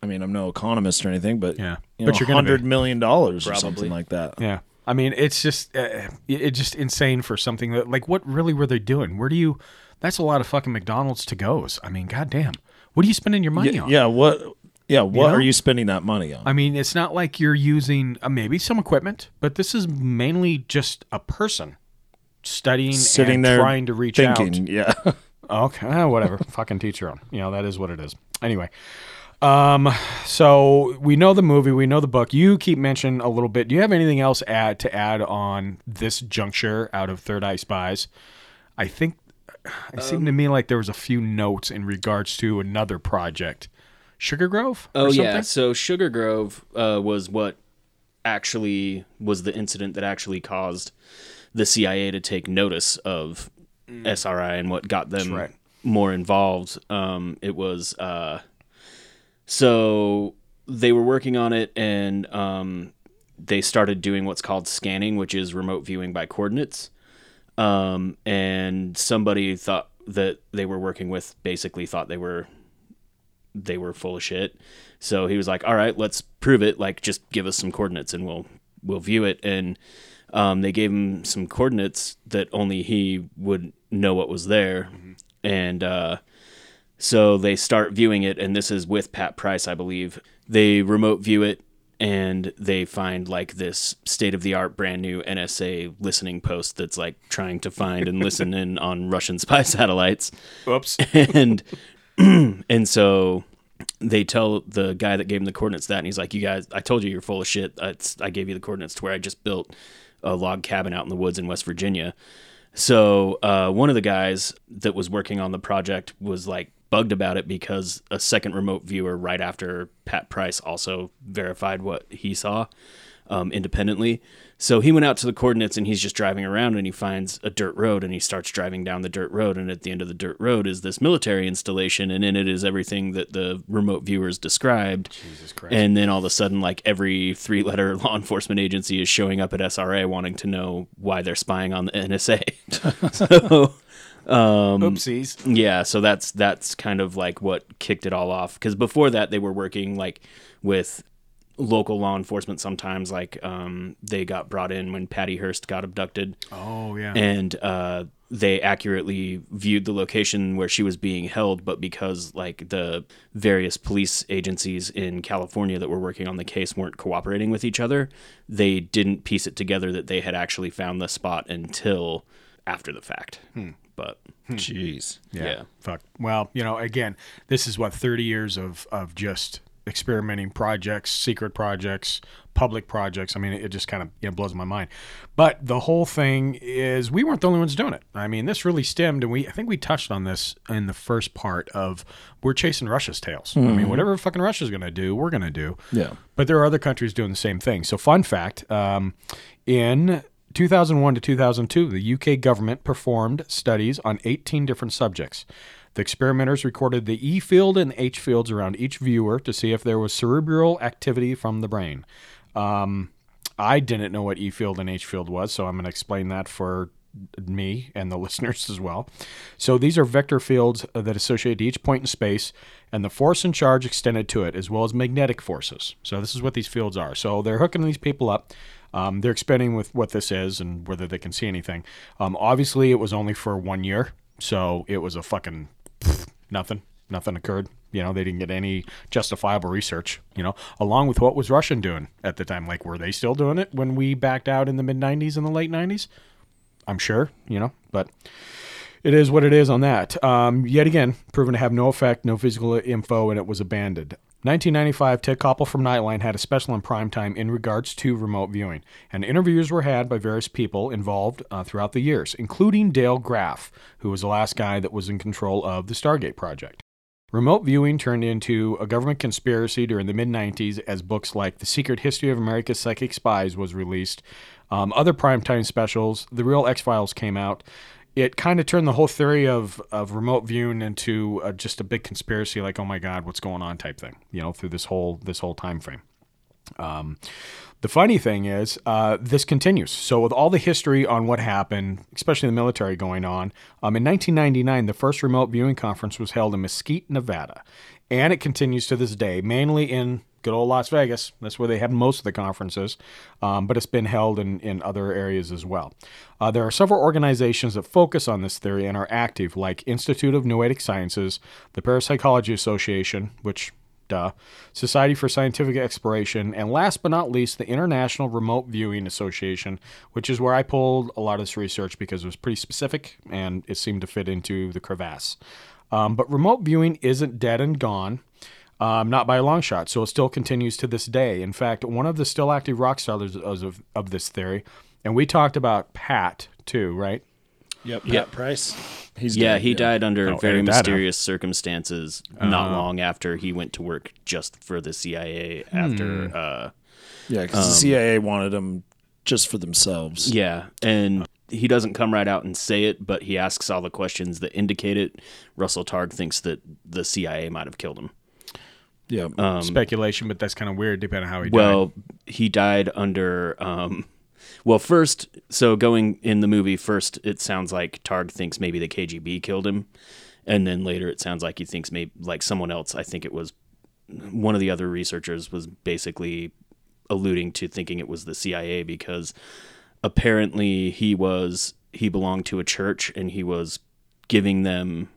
[0.00, 1.78] I mean, I'm no economist or anything, but Yeah.
[1.98, 4.34] you But you're hundred million dollars or something like that.
[4.38, 4.60] Yeah.
[4.88, 8.66] I mean, it's just uh, it's just insane for something that like what really were
[8.66, 9.18] they doing?
[9.18, 9.58] Where do you?
[10.00, 11.78] That's a lot of fucking McDonald's to goes.
[11.82, 12.52] I mean, goddamn,
[12.94, 13.90] what are you spending your money Yeah, on?
[13.90, 14.40] yeah, what?
[14.88, 15.34] Yeah, what know?
[15.34, 16.42] are you spending that money on?
[16.46, 20.64] I mean, it's not like you're using uh, maybe some equipment, but this is mainly
[20.68, 21.76] just a person
[22.42, 24.68] studying Sitting and there trying to reach thinking, out.
[24.68, 25.12] yeah.
[25.50, 26.36] Okay, whatever.
[26.36, 27.20] Fucking teach your own.
[27.30, 28.14] You know that is what it is.
[28.42, 28.68] Anyway,
[29.40, 29.88] um,
[30.24, 32.32] so we know the movie, we know the book.
[32.34, 33.68] You keep mentioning a little bit.
[33.68, 37.56] Do you have anything else add to add on this juncture out of Third Eye
[37.56, 38.08] Spies?
[38.76, 39.16] I think
[39.92, 42.98] it seemed Um, to me like there was a few notes in regards to another
[42.98, 43.68] project,
[44.16, 44.88] Sugar Grove.
[44.94, 47.56] or Oh yeah, so Sugar Grove uh, was what
[48.24, 50.92] actually was the incident that actually caused
[51.54, 53.50] the CIA to take notice of
[54.04, 55.50] SRI and what got them right.
[55.82, 56.78] more involved.
[56.90, 58.40] Um, it was uh,
[59.48, 60.34] so
[60.66, 62.92] they were working on it and um,
[63.38, 66.90] they started doing what's called scanning, which is remote viewing by coordinates.
[67.56, 72.46] Um, and somebody thought that they were working with basically thought they were
[73.54, 74.60] they were full of shit.
[75.00, 76.78] So he was like, "All right, let's prove it.
[76.78, 78.46] Like, just give us some coordinates and we'll
[78.82, 79.78] we'll view it." And
[80.32, 84.90] um, they gave him some coordinates that only he would know what was there,
[85.42, 86.18] and uh,
[86.98, 88.38] so they start viewing it.
[88.38, 90.20] And this is with Pat Price, I believe.
[90.48, 91.60] They remote view it.
[92.00, 96.96] And they find like this state of the art, brand new NSA listening post that's
[96.96, 100.30] like trying to find and listen in on Russian spy satellites
[100.64, 100.96] Whoops.
[101.12, 101.60] and
[102.18, 103.42] and so
[104.00, 106.68] they tell the guy that gave him the coordinates that, and he's like, "You guys,
[106.72, 107.74] I told you you're full of shit.
[107.82, 109.74] It's, I gave you the coordinates to where I just built
[110.22, 112.14] a log cabin out in the woods in West Virginia."
[112.74, 117.12] So uh, one of the guys that was working on the project was like bugged
[117.12, 122.34] about it because a second remote viewer right after Pat Price also verified what he
[122.34, 122.66] saw.
[123.30, 124.22] um, independently.
[124.56, 127.38] So he went out to the coordinates and he's just driving around and he finds
[127.42, 129.56] a dirt road and he starts driving down the dirt road.
[129.56, 132.48] And at the end of the dirt road is this military installation and in it
[132.48, 135.12] is everything that the remote viewers described.
[135.22, 135.74] Jesus Christ.
[135.74, 139.40] And then all of a sudden, like every three letter law enforcement agency is showing
[139.40, 143.12] up at SRI wanting to know why they're spying on the NSA.
[143.12, 143.74] so.
[144.28, 145.38] Um, Oopsies.
[145.44, 148.54] Yeah, so that's that's kind of like what kicked it all off.
[148.54, 150.20] Because before that, they were working like
[150.62, 151.02] with
[151.56, 152.60] local law enforcement.
[152.60, 156.36] Sometimes, like um, they got brought in when Patty Hearst got abducted.
[156.52, 157.14] Oh, yeah.
[157.16, 161.64] and uh, they accurately viewed the location where she was being held.
[161.64, 166.76] But because like the various police agencies in California that were working on the case
[166.76, 168.10] weren't cooperating with each other,
[168.46, 172.26] they didn't piece it together that they had actually found the spot until
[172.66, 173.40] after the fact.
[173.54, 173.70] Hmm.
[173.98, 174.18] But
[174.52, 175.44] jeez, Yeah.
[175.44, 175.62] yeah.
[175.80, 176.02] Fuck.
[176.20, 177.16] Well, you know, again,
[177.48, 182.20] this is what 30 years of of just experimenting projects, secret projects,
[182.52, 183.34] public projects.
[183.34, 184.90] I mean, it just kind of you know, blows my mind.
[185.34, 188.02] But the whole thing is we weren't the only ones doing it.
[188.14, 190.94] I mean, this really stemmed and we I think we touched on this in the
[190.94, 192.04] first part of
[192.42, 193.54] we're chasing Russia's tails.
[193.56, 193.88] I mean, Mhm.
[193.88, 195.76] whatever fucking Russia's going to do, we're going to do.
[195.90, 196.12] Yeah.
[196.36, 197.82] But there are other countries doing the same thing.
[197.82, 199.14] So, fun fact um,
[199.66, 200.22] in
[200.54, 205.44] 2001 to 2002, the UK government performed studies on 18 different subjects.
[205.94, 209.82] The experimenters recorded the E field and H fields around each viewer to see if
[209.82, 212.04] there was cerebral activity from the brain.
[212.54, 213.10] Um,
[213.58, 216.28] I didn't know what E field and H field was, so I'm going to explain
[216.28, 216.90] that for
[217.46, 219.08] me and the listeners as well.
[219.56, 222.52] So these are vector fields that associate to each point in space
[222.92, 225.94] and the force and charge extended to it, as well as magnetic forces.
[226.02, 227.14] So this is what these fields are.
[227.14, 228.52] So they're hooking these people up.
[228.94, 231.84] Um, they're experimenting with what this is and whether they can see anything.
[232.18, 235.68] Um, obviously, it was only for one year, so it was a fucking
[236.50, 236.82] nothing.
[237.10, 237.68] Nothing occurred.
[237.90, 240.20] You know, they didn't get any justifiable research.
[240.36, 242.66] You know, along with what was Russian doing at the time.
[242.66, 245.46] Like, were they still doing it when we backed out in the mid '90s and
[245.46, 246.08] the late '90s?
[246.86, 247.30] I'm sure.
[247.48, 248.08] You know, but
[249.02, 250.22] it is what it is on that.
[250.22, 254.16] Um, yet again, proven to have no effect, no physical info, and it was abandoned.
[254.42, 258.50] 1995, Ted Koppel from Nightline had a special in prime time in regards to remote
[258.50, 263.18] viewing, and interviews were had by various people involved uh, throughout the years, including Dale
[263.18, 266.82] Graff, who was the last guy that was in control of the Stargate project.
[267.30, 271.66] Remote viewing turned into a government conspiracy during the mid 90s as books like The
[271.66, 274.22] Secret History of America's Psychic Spies was released.
[274.70, 277.62] Um, other primetime specials, The Real X Files came out.
[278.16, 281.84] It kind of turned the whole theory of, of remote viewing into uh just a
[281.84, 284.86] big conspiracy, like, oh my God, what's going on type thing, you know, through this
[284.86, 286.02] whole this whole time frame.
[286.78, 287.18] Um,
[287.80, 289.92] the funny thing is, uh, this continues.
[289.92, 294.04] So, with all the history on what happened, especially the military going on, um, in
[294.04, 297.62] 1999, the first remote viewing conference was held in Mesquite, Nevada.
[298.10, 301.32] And it continues to this day, mainly in good old Las Vegas.
[301.40, 302.96] That's where they have most of the conferences,
[303.42, 305.94] um, but it's been held in, in other areas as well.
[306.40, 310.34] Uh, there are several organizations that focus on this theory and are active, like Institute
[310.34, 311.40] of Noetic Sciences,
[311.72, 313.72] the Parapsychology Association, which
[314.08, 314.32] duh,
[314.72, 319.78] Society for Scientific Exploration, and last but not least, the International Remote Viewing Association,
[320.12, 323.18] which is where I pulled a lot of this research because it was pretty specific
[323.30, 325.36] and it seemed to fit into the crevasse.
[325.90, 328.20] Um, but remote viewing isn't dead and gone.
[328.80, 331.42] Um, not by a long shot, so it still continues to this day.
[331.42, 334.62] In fact, one of the still active rock stars of, of this theory,
[335.04, 337.22] and we talked about Pat too, right?
[337.84, 338.02] Yep.
[338.04, 338.20] Yeah.
[338.20, 338.76] Pat Price.
[339.16, 340.76] He's yeah, dead, he died under Oh, very aired that up.
[340.86, 342.72] mysterious circumstances not Oh.
[342.72, 346.32] long after he went to work just for the CIA after Hmm.
[346.34, 346.70] uh
[347.28, 348.84] Yeah, because the um, CIA wanted him
[349.24, 350.32] just for themselves.
[350.32, 353.90] Yeah, and he doesn't come right out and say it, but he asks all the
[353.90, 355.20] questions that indicate it.
[355.56, 358.10] Russell Targ thinks that the CIA might have killed him.
[359.08, 359.28] Yeah.
[359.38, 361.56] Um, Speculation, but that's kind of weird depending on how he died.
[361.56, 362.02] well, died.
[362.26, 363.56] he died under.
[363.62, 364.04] Um,
[364.64, 368.88] well, first, so going in the movie, first it sounds like Targ thinks maybe the
[368.88, 369.86] KGB killed him,
[370.46, 372.94] and then later it sounds like he thinks maybe like someone else.
[372.94, 373.52] I think it was
[374.30, 376.52] one of the other researchers was basically
[377.10, 379.32] alluding to thinking it was the CIA because
[380.02, 383.78] apparently he was he belonged to a church and he was
[384.28, 385.08] giving them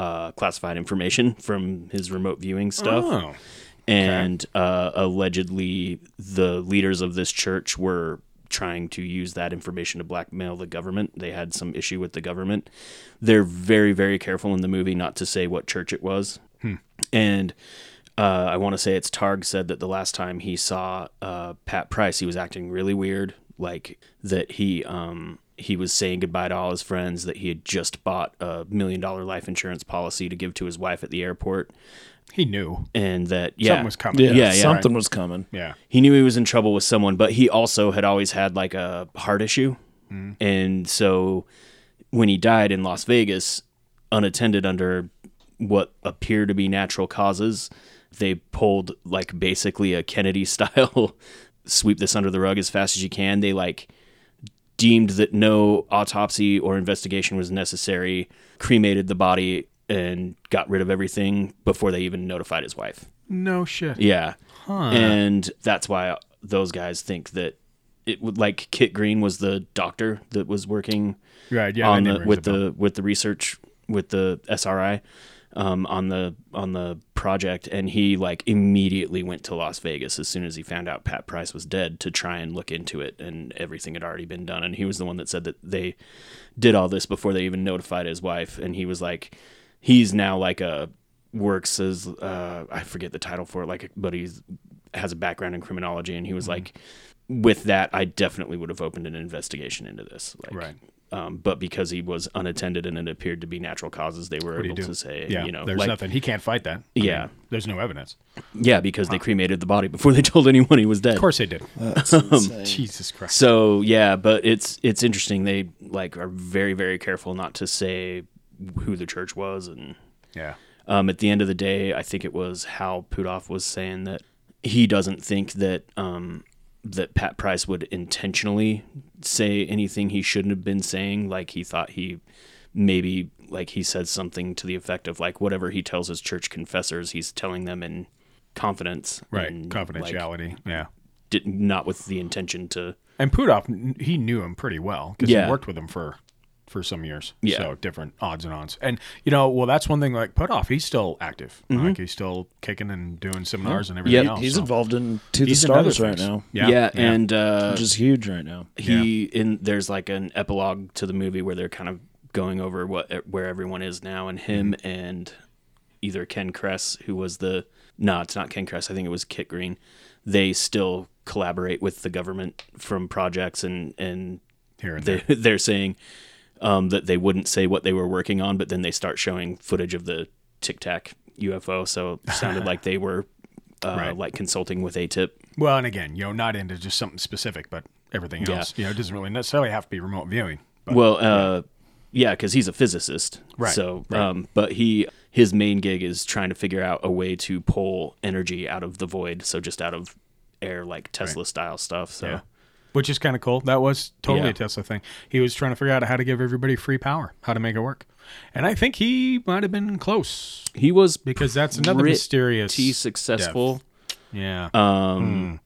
[0.00, 3.04] uh, classified information from his remote viewing stuff.
[3.04, 3.34] Oh,
[3.86, 10.04] And uh, allegedly, the leaders of this church were trying to use that information to
[10.04, 11.18] blackmail the government.
[11.18, 12.70] They had some issue with the government.
[13.20, 16.40] They're very, very careful in the movie not to say what church it was.
[16.62, 16.76] Hmm.
[17.12, 17.52] And
[18.16, 21.54] uh, I want to say it's Targ said that the last time he saw uh,
[21.66, 26.48] Pat Price, he was acting really weird, like that he um, he was saying goodbye
[26.48, 30.28] to all his friends, that he had just bought a million dollar life insurance policy
[30.28, 31.70] to give to his wife at the airport.
[32.32, 32.86] He knew.
[32.94, 34.24] and that yeah, Something was coming.
[34.24, 35.46] Yeah, yeah, yeah, something was coming.
[35.50, 35.74] Yeah.
[35.88, 38.74] he knew he was in trouble with someone, but he also had always had like
[38.74, 39.76] a heart issue.
[40.12, 40.36] Mm.
[40.40, 41.44] And so
[42.10, 43.62] when he died in Las Vegas,
[44.12, 45.08] unattended under
[45.58, 47.68] what appear to be natural causes,
[48.16, 51.16] they pulled like basically a Kennedy style
[51.64, 53.40] sweep this under the rug as fast as you can.
[53.40, 53.88] They like
[54.80, 60.88] deemed that no autopsy or investigation was necessary, cremated the body, and got rid of
[60.88, 63.04] everything before they even notified his wife.
[63.28, 64.00] No shit.
[64.00, 64.34] Yeah.
[64.64, 64.90] Huh.
[64.90, 67.58] And that's why those guys think that
[68.06, 71.16] it would like Kit Green was the doctor that was working
[71.50, 75.02] Right, yeah, on the with the with the research with the SRI
[75.54, 80.28] um, on the on the project and he like immediately went to Las Vegas as
[80.28, 83.20] soon as he found out Pat Price was dead to try and look into it
[83.20, 85.96] and everything had already been done and he was the one that said that they
[86.58, 89.36] did all this before they even notified his wife and he was like
[89.80, 90.88] he's now like a
[91.32, 94.42] works as uh, I forget the title for it like but he's
[94.94, 96.36] has a background in criminology and he Mm-hmm.
[96.36, 96.78] was like
[97.28, 100.76] with that I definitely would have opened an investigation into this like Right.
[101.12, 104.52] Um, but because he was unattended and it appeared to be natural causes, they were
[104.54, 104.88] What do you able do?
[104.88, 106.10] to say, yeah, you know, there's like, nothing.
[106.12, 106.78] He can't fight that.
[106.78, 107.20] I Yeah.
[107.22, 108.16] mean, there's no evidence.
[108.54, 111.14] yeah, because they cremated the body before they told anyone he was dead.
[111.14, 111.62] Of course they did.
[111.80, 112.64] Um.
[112.64, 113.36] Jesus Christ.
[113.36, 115.42] So yeah, but it's it's interesting.
[115.44, 118.22] They like are very very careful not to say
[118.84, 119.96] who the church was, and
[120.36, 120.54] Yeah.
[120.86, 124.04] um, at the end of the day, I think it was Hal Puthoff was saying
[124.04, 124.22] that
[124.62, 126.44] he doesn't think that um,
[126.84, 128.84] that Pat Price would intentionally
[129.22, 131.28] say anything he shouldn't have been saying.
[131.28, 132.20] Like he thought he
[132.72, 136.50] maybe like he said something to the effect of like whatever he tells his church
[136.50, 138.06] confessors, he's telling them in
[138.54, 139.48] confidence, Right.
[139.48, 140.56] and, like, Confidentiality.
[140.66, 140.86] yeah.
[141.30, 142.96] did, not with the intention to.
[143.18, 145.44] And Puthoff, he knew him pretty well because Yeah.
[145.44, 146.16] he worked with him for
[146.70, 147.34] for some years.
[147.42, 147.58] Yeah.
[147.58, 148.78] So different odds and ons.
[148.80, 150.12] And you know, well, that's one thing.
[150.12, 151.62] Like Puthoff, he's still active.
[151.68, 151.84] Mhm.
[151.84, 154.40] Like he's still kicking and doing seminars and everything Yeah, else.
[154.40, 154.60] He's so.
[154.60, 156.44] involved in To the Stars right now.
[156.52, 156.68] Yeah.
[156.68, 158.66] yeah, and uh, which is huge right now.
[158.76, 161.98] he in there's like an epilogue to the movie where they're kind of
[162.32, 164.86] going over what where everyone is now and him Mm-hmm.
[164.86, 165.32] and
[166.02, 167.66] either Ken Kress who was the
[167.98, 169.76] no it's not Ken Kress I think it was Kit Green
[170.24, 174.38] they still collaborate with the government from projects and and
[174.80, 175.96] Here and they, they're saying
[176.60, 179.56] um, that they wouldn't say what they were working on but then they start showing
[179.58, 180.26] footage of the
[180.60, 183.26] Tic Tac UFO so it sounded like they were
[183.84, 184.16] uh, Right.
[184.16, 187.84] like consulting with AATIP Well, and again, you know, not into just something specific, but
[188.12, 188.58] everything Yeah.
[188.58, 188.74] else.
[188.76, 190.58] You know, it doesn't really necessarily have to be remote viewing.
[190.84, 191.62] But, well, uh,
[192.12, 193.40] yeah, because he's a physicist.
[193.56, 194.20] Right, So, right.
[194.20, 198.16] um, but he his main gig is trying to figure out a way to pull
[198.24, 199.44] energy out of the void.
[199.44, 200.16] So just out of
[200.60, 202.10] air, like Tesla style stuff.
[202.10, 202.40] So Yeah.
[202.92, 203.60] Which is kind of cool.
[203.60, 204.50] That was totally Yeah.
[204.50, 205.00] a Tesla thing.
[205.28, 207.76] He was trying to figure out how to give everybody free power, how to make
[207.76, 208.06] it work.
[208.54, 210.64] And I think he might have been close.
[210.74, 213.74] he was Because that's another mysterious successful.
[214.08, 214.18] death.
[214.32, 214.68] Yeah.
[214.74, 215.60] Um,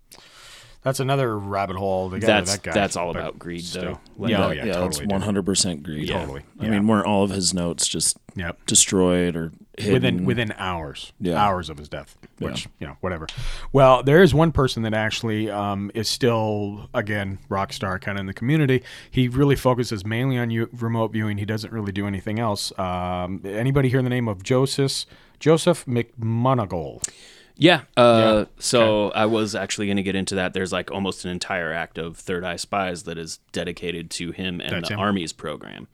[0.84, 2.10] That's another rabbit hole.
[2.10, 2.72] That's that guy.
[2.72, 3.82] that's all But about greed, still.
[3.82, 4.00] though.
[4.18, 4.88] Like, yeah, yeah, oh, yeah, yeah, totally.
[5.06, 6.08] that's one hundred percent greed.
[6.08, 6.20] Yeah.
[6.20, 6.42] Totally.
[6.60, 6.70] I yeah.
[6.72, 8.66] mean, weren't all of his notes just Yep.
[8.66, 9.92] destroyed or hidden?
[9.94, 11.42] within within hours, Yeah.
[11.42, 12.16] hours of his death.
[12.38, 13.26] Which you know, whatever.
[13.72, 18.20] Well, there is one person that actually um, is still again rock star kind of
[18.20, 18.82] in the community.
[19.10, 21.38] He really focuses mainly on you, remote viewing.
[21.38, 22.78] He doesn't really do anything else.
[22.78, 25.06] Um, anybody hear the name of Joseph
[25.40, 27.02] Joseph McMoneagle?
[27.56, 27.82] Yeah.
[27.96, 28.44] Uh, Yeah.
[28.58, 30.54] So I was actually going to get into that.
[30.54, 34.60] There's like almost an entire act of Third Eye Spies that is dedicated to him
[34.60, 34.98] and That's the him.
[34.98, 35.04] Hmm.
[35.04, 35.88] Army's program.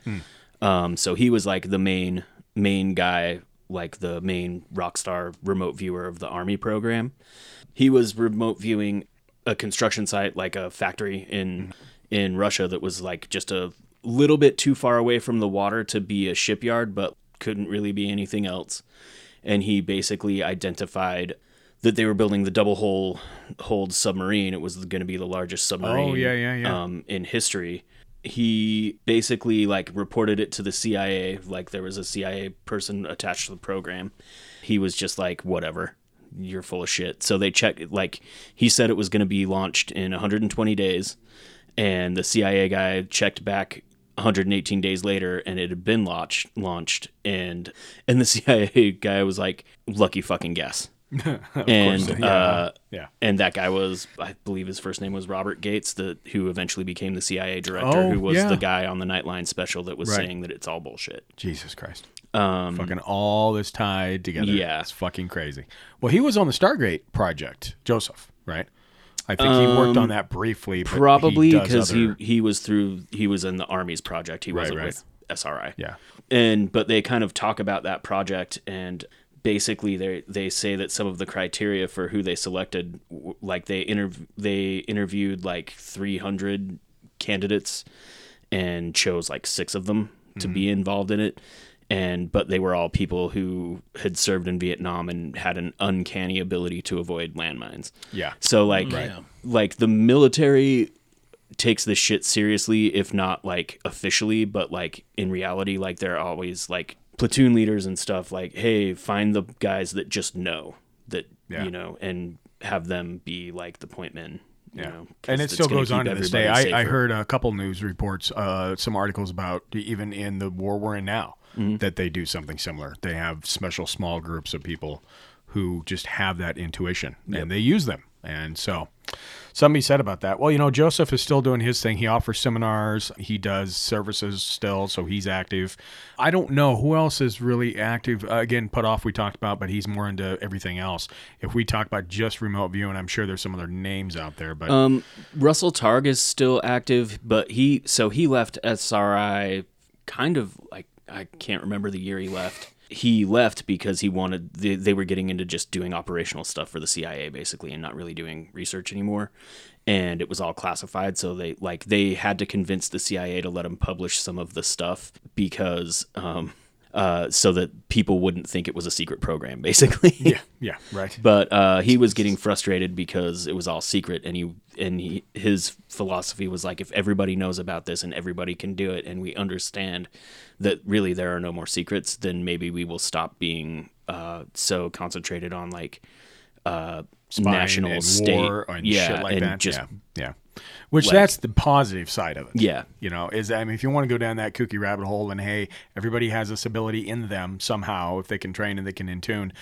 [0.62, 5.76] Um, so he was like the main main guy, like the main rock star remote
[5.76, 7.12] viewer of the Army program.
[7.72, 9.06] He was remote viewing
[9.46, 11.72] a construction site, like a factory in
[12.10, 15.84] in Russia, that was like just a little bit too far away from the water
[15.84, 18.82] to be a shipyard, but couldn't really be anything else
[19.42, 21.34] and he basically identified
[21.82, 23.20] that they were building the double hull
[23.60, 24.54] hold submarine.
[24.54, 26.82] It was going to be the largest submarine Oh, yeah, yeah, yeah.
[26.82, 27.84] Um, in history.
[28.22, 33.46] He basically like reported it to the CIA, like there was a CIA person attached
[33.46, 34.12] to the program.
[34.62, 35.96] He was just like, whatever,
[36.38, 37.22] you're full of shit.
[37.22, 38.20] So they checked, like
[38.54, 41.16] he said it was going to be launched in 120 days,
[41.78, 43.84] and the CIA guy checked back
[44.16, 47.72] 118 days later and it had been launched launched and
[48.06, 50.90] and the CIA guy was like lucky fucking guess
[51.24, 52.26] and course, yeah.
[52.26, 53.06] uh Yeah.
[53.20, 56.84] and that guy was I believe his first name was Robert Gates the who eventually
[56.84, 58.48] became the CIA director Oh, who was yeah.
[58.48, 60.16] the guy on the Nightline special that was Right.
[60.16, 62.06] saying that it's all bullshit Jesus Christ.
[62.32, 64.52] um Fucking all this tied together.
[64.52, 64.80] Yeah.
[64.80, 65.64] It's fucking crazy.
[66.00, 68.68] Well, he was on the Stargate project, Joseph, right?
[69.28, 70.82] I think he worked on Um, that briefly.
[70.84, 74.52] But probably because he other- he was through he was in the army's project he
[74.52, 74.86] Right, wasn't right.
[74.86, 75.94] with SRI Yeah.
[76.32, 79.04] and but they kind of talk about that project and
[79.42, 83.00] basically they they say that some of the criteria for who they selected,
[83.40, 86.78] like they interv- they interviewed like 300
[87.18, 87.84] candidates
[88.52, 90.72] and chose like six of them to be mm-hmm.
[90.72, 91.40] involved in it.
[91.88, 96.38] And but they were all people who had served in Vietnam and had an uncanny
[96.38, 97.90] ability to avoid landmines.
[98.12, 98.34] Yeah.
[98.40, 99.12] So like Right.
[99.42, 100.92] like the military
[101.56, 106.70] takes this shit seriously, if not like officially, but like in reality, like they're always
[106.70, 108.32] like platoon leaders and stuff.
[108.32, 110.74] Like, hey, find the guys that just know
[111.08, 111.64] that Yeah.
[111.64, 114.40] you know, and have them be like the point men.
[114.72, 116.46] You know, and it still goes on to this day.
[116.46, 120.78] I, I heard a couple news reports, uh, some articles about even in the war
[120.78, 121.78] we're in now Mm-hmm.
[121.78, 122.94] that they do something similar.
[123.02, 125.02] They have special small groups of people
[125.46, 128.04] who just have that intuition and they use them.
[128.22, 128.88] And so
[129.52, 130.38] somebody said about that.
[130.38, 131.96] Well, you know, Joseph is still doing his thing.
[131.96, 135.76] He offers seminars, he does services still, so he's active.
[136.18, 138.24] I don't know who else is really active.
[138.24, 141.08] Uh, again, Puthoff we talked about, but he's more into everything else.
[141.40, 144.54] If we talk about just remote viewing, I'm sure there's some other names out there,
[144.54, 145.02] but Um,
[145.36, 149.64] Russell Targ is still active, but he so he left SRI
[150.06, 152.72] kind of like I can't remember the year he left.
[152.90, 156.80] He left because he wanted they, they were getting into just doing operational stuff for
[156.80, 159.30] the CIA basically and not really doing research anymore.
[159.86, 163.50] And it was all classified, so they like they had to convince the CIA to
[163.50, 166.52] let him publish some of the stuff because um
[166.92, 170.14] uh so that people wouldn't think it was a secret program basically.
[170.18, 171.16] Yeah, yeah, right.
[171.22, 175.24] But uh, he was getting frustrated because it was all secret, and he and he,
[175.34, 179.20] his philosophy was like, if everybody knows about this and everybody can do it, and
[179.20, 180.08] we understand
[180.58, 184.90] that really there are no more secrets, then maybe we will stop being uh, so
[184.90, 186.02] concentrated on like
[186.66, 187.02] uh,
[187.38, 189.58] national state, war and yeah, shit like and that.
[189.58, 189.86] just yeah,
[190.16, 190.32] yeah.
[190.90, 192.60] Which like- that's the positive side of it.
[192.60, 192.84] Yeah.
[192.98, 195.30] you know, is I mean, if you want to go down that kooky rabbit hole,
[195.30, 198.92] and hey, everybody has this ability in them somehow, if they can train and they
[198.92, 199.52] can in tune.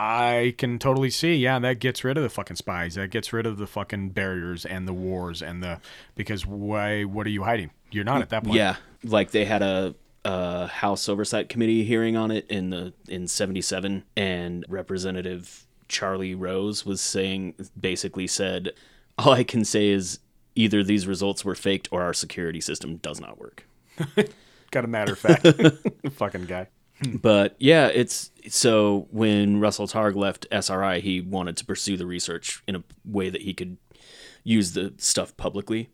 [0.00, 2.94] I can totally see, yeah, that gets rid of the fucking spies.
[2.94, 5.80] That gets rid of the fucking barriers and the wars and the
[6.14, 7.02] because why?
[7.02, 7.72] What are you hiding?
[7.90, 8.54] You're not at that point.
[8.54, 13.26] Yeah, like they had a, a House Oversight Committee hearing on it in the in
[13.26, 18.74] '77, and Representative Charlie Rose was saying, basically said,
[19.18, 20.20] all I can say is
[20.54, 23.66] either these results were faked or our security system does not work.
[24.70, 25.46] got a matter of fact,
[26.12, 26.68] fucking guy.
[27.14, 32.62] But yeah, it's so when Russell Targ left SRI, he wanted to pursue the research
[32.66, 33.76] in a way that he could
[34.42, 35.90] use the stuff publicly.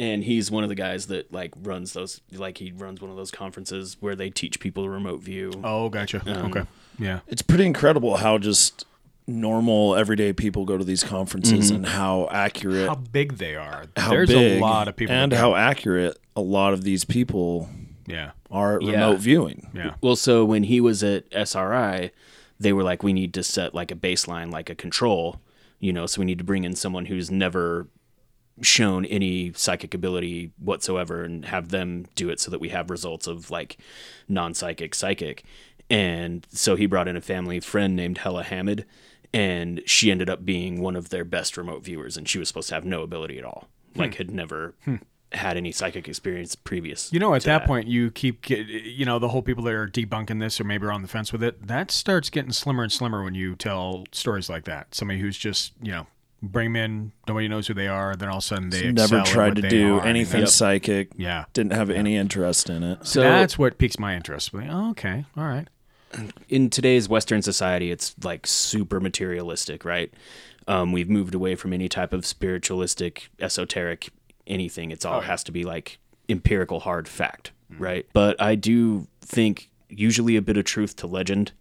[0.00, 3.16] And he's one of the guys that like runs those like he runs one of
[3.16, 5.50] those conferences where they teach people remote view.
[5.64, 6.22] Oh, gotcha.
[6.24, 6.68] Um, okay,
[7.00, 7.20] yeah.
[7.26, 8.84] It's pretty incredible how just
[9.28, 11.74] normal everyday people go to these conferences Mhm.
[11.76, 13.84] and how accurate How big they are.
[13.96, 17.68] how There's big a lot of people and how accurate a lot of these people
[18.06, 18.92] yeah are at Yeah.
[18.92, 19.68] remote viewing.
[19.74, 19.94] Yeah.
[20.00, 22.10] Well, so when he was at SRI,
[22.58, 25.40] they were like, we need to set like a baseline, like a control,
[25.78, 27.86] you know, so we need to bring in someone who's never
[28.62, 33.26] shown any psychic ability whatsoever and have them do it so that we have results
[33.26, 33.76] of like
[34.28, 35.44] non psychic psychic.
[35.90, 38.84] And so he brought in a family friend named Hella Hammid,
[39.32, 42.68] and she ended up being one of their best remote viewers, and she was supposed
[42.70, 44.00] to have no ability at all, hmm.
[44.00, 44.96] like had never hmm.
[45.32, 47.12] had any psychic experience previous.
[47.12, 49.74] You know, at to that, point, you keep get, you know the whole people that
[49.74, 51.66] are debunking this or maybe are on the fence with it.
[51.66, 54.94] That starts getting slimmer and slimmer when you tell stories like that.
[54.94, 56.06] Somebody who's just you know
[56.42, 59.04] bring 'em in, nobody knows who they are, then all of a sudden they Never
[59.04, 61.10] excel at tried what to do anything that's- psychic.
[61.16, 61.46] Yeah.
[61.52, 63.06] Didn't have any interest in it.
[63.06, 64.54] So- that's what piques my interest.
[64.54, 65.68] Like, oh, okay, all right.
[66.48, 70.12] In today's Western society, it's like super materialistic, right?
[70.66, 74.10] Um, we've moved away from any type of spiritualistic, esoteric,
[74.46, 74.90] anything.
[74.90, 75.98] It's all has to be like
[76.28, 78.06] empirical, hard fact, right?
[78.12, 81.52] But I do think usually a bit of truth to legend,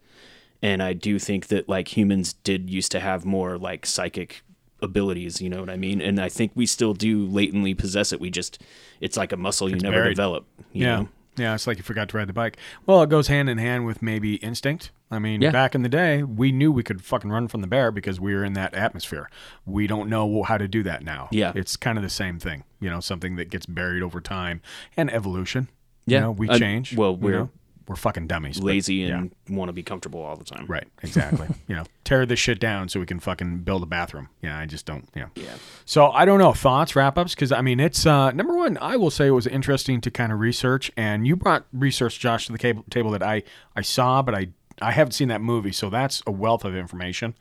[0.62, 4.42] and I do think that like humans did used to have more like psychic
[4.82, 5.42] abilities.
[5.42, 6.02] You know what I mean?
[6.02, 8.20] And I think we still do latently possess it.
[8.20, 8.62] We just
[9.00, 10.16] it's like a muscle you It's never buried.
[10.16, 10.46] develop.
[10.74, 10.96] You yeah.
[10.98, 11.10] know?
[11.38, 12.58] Yeah, it's like you forgot to ride the bike.
[12.86, 14.92] Well, it goes hand in hand with maybe instinct.
[15.12, 15.52] I mean, Yeah.
[15.52, 18.34] back in the day, we knew we could fucking run from the bear because we
[18.34, 19.30] were in that atmosphere.
[19.66, 21.30] We don't know how to do that now.
[21.32, 21.54] Yeah.
[21.56, 24.62] It's kind of the same thing, you know, something that gets buried over time
[24.98, 25.70] and evolution.
[26.06, 26.18] Yeah.
[26.18, 26.96] You know, we Uh, change.
[26.98, 27.50] well, we're know?
[27.88, 28.60] We're fucking dummies.
[28.60, 29.18] but- lazy yeah.
[29.18, 30.66] and want to be comfortable all the time.
[30.68, 31.48] Right, exactly.
[31.68, 34.30] you know, tear this shit down so we can fucking build a bathroom.
[34.42, 35.08] Yeah, I just don't.
[35.16, 35.28] Yeah.
[35.36, 35.56] Yeah.
[35.86, 38.78] So I don't know thoughts, wrap ups, because I mean it's uh, number one.
[38.80, 42.48] I will say it was interesting to kind of research, and you brought research, Josh,
[42.48, 43.44] to the cable, table that I
[43.76, 44.50] I saw, but I
[44.82, 47.36] I haven't seen that movie, so that's a wealth of information.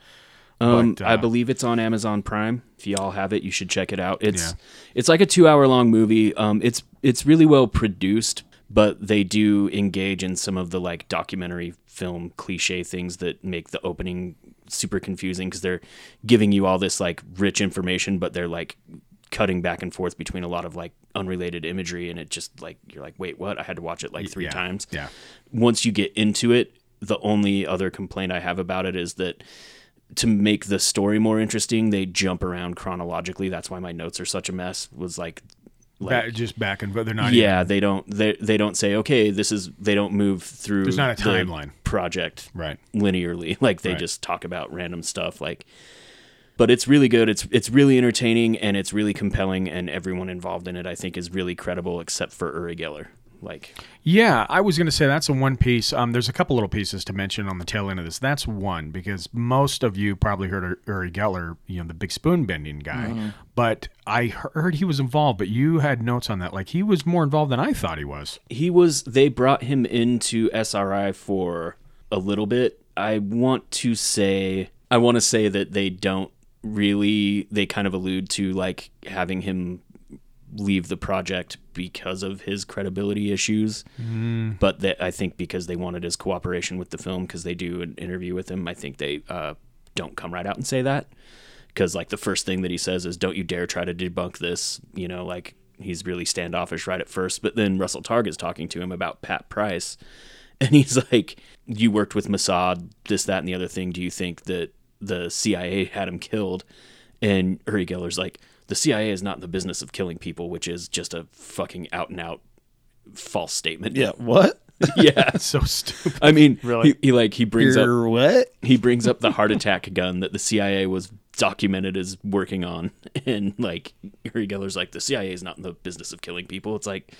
[0.59, 2.63] Um, But, I uh, believe it's on Amazon Prime.
[2.79, 4.19] If y'all have it, you should check it out.
[4.23, 4.53] It's Yeah.
[4.95, 6.35] it's like a two hour long movie.
[6.35, 11.09] Um, it's it's really well produced, but they do engage in some of the like
[11.09, 14.35] documentary film cliche things that make the opening
[14.69, 15.81] super confusing because they're
[16.25, 18.77] giving you all this like rich information, but they're like
[19.31, 22.79] cutting back and forth between a lot of like unrelated imagery, and it just like
[22.93, 23.59] you're like, wait, what?
[23.59, 24.87] I had to watch it like three yeah, times.
[24.91, 25.09] yeah.
[25.53, 29.43] Once you get into it, the only other complaint I have about it is that
[30.17, 33.49] to make the story more interesting, they jump around chronologically.
[33.49, 34.89] That's why my notes are such a mess.
[34.93, 35.43] Was like,
[36.01, 37.33] Ba- just back and but they're not.
[37.33, 40.83] yeah, even- they don't they they don't say okay, this is they don't move through.
[40.85, 41.71] There's not a timeline.
[41.85, 42.79] project Right.
[42.95, 43.57] linearly.
[43.61, 43.99] Like they Right.
[43.99, 45.41] just talk about random stuff.
[45.41, 45.65] Like,
[46.59, 47.29] but it's really good.
[47.29, 51.17] It's it's really entertaining and it's really compelling, and everyone involved in it I think
[51.17, 53.07] is really credible, except for Uri Geller.
[53.43, 55.93] Like, Yeah, I was going to say that's a one piece.
[55.93, 58.19] Um, there's a couple little pieces to mention on the tail end of this.
[58.19, 62.11] That's one because most of you probably heard of Uri Geller, you know, the big
[62.13, 63.07] spoon bending guy.
[63.09, 63.19] Mm-hmm.
[63.19, 63.35] Mhm.
[63.55, 65.39] But I heard he was involved.
[65.39, 68.05] But you had notes on that, like he was more involved than I thought he
[68.05, 68.39] was.
[68.51, 71.77] he was they brought him into SRI for
[72.13, 72.81] a little bit.
[72.97, 76.31] I want to say I want to say that they don't
[76.63, 79.83] really they kind of allude to like having him
[80.57, 83.85] leave the project because of his credibility issues.
[84.01, 84.59] Mm.
[84.59, 87.83] But that I think because they wanted his cooperation with the film because they do
[87.83, 89.55] an interview with him, I think they uh,
[89.95, 91.09] don't come right out and say that
[91.77, 94.39] because like the first thing that he says is don't you dare try to debunk
[94.39, 98.37] this you know like he's really standoffish right at first but then russell targ is
[98.37, 99.99] talking to him about pat price
[100.61, 104.11] and he's like you worked with mossad this that and the other thing do you
[104.11, 106.65] think that the cia had him killed
[107.21, 108.39] and uri geller's like
[108.69, 111.89] the cia is not in the business of killing people which is just a fucking
[111.93, 112.41] out and out
[113.15, 114.61] false statement Yeah, what?
[114.97, 116.89] yeah so stupid i mean Really?
[116.91, 118.53] he, he like he brings You're up what?
[118.63, 122.91] he brings up the heart attack gun that the CIA was documented as working on,
[123.27, 123.93] and like
[124.25, 126.75] Uri Geller's like the CIA is not in the business of killing people.
[126.77, 127.15] It's like,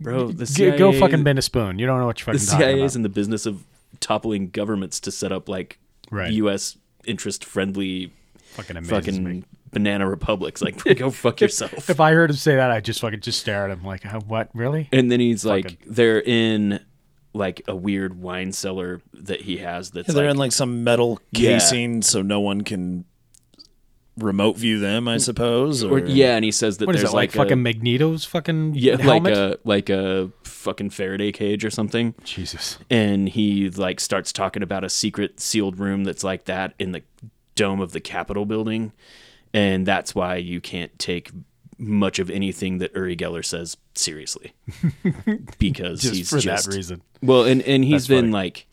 [0.00, 1.78] bro, the CIA go fucking bend a spoon.
[1.78, 3.62] You don't know what you're the fucking talking CIA is in the business of
[4.00, 5.78] toppling governments to set up like
[6.10, 6.32] Right.
[6.32, 6.78] U.S.
[7.04, 8.12] interest friendly
[8.54, 9.44] Fucking fucking.
[9.74, 10.62] Banana republics.
[10.62, 11.90] Like, go fuck yourself.
[11.90, 14.20] If I heard him say that, I just fucking just stare at him like, "Uh,
[14.20, 14.48] what?
[14.54, 14.88] Really?
[14.92, 16.80] And then he's like, they're in
[17.34, 19.90] like a weird wine cellar that he has.
[19.90, 21.58] That's Yeah, they're like, in like some metal Yeah.
[21.58, 23.04] casing, so no one can
[24.16, 25.08] remote view them.
[25.08, 25.82] I suppose.
[25.82, 28.24] Or, or, yeah, and he says that What is there's that, like, a- fucking Magneto's
[28.24, 29.34] fucking yeah, helmet?
[29.34, 32.14] like a like a fucking Faraday cage or something.
[32.24, 32.78] Jesus.
[32.90, 37.02] And he like starts talking about a secret sealed room that's like that in the
[37.56, 38.92] dome of the Capitol building,
[39.54, 41.30] and that's why you can't take
[41.78, 44.52] much of anything that Uri Geller says seriously
[45.58, 47.02] because Just he's for that reason.
[47.22, 48.32] Well, and and he's That's been funny.
[48.32, 48.66] like,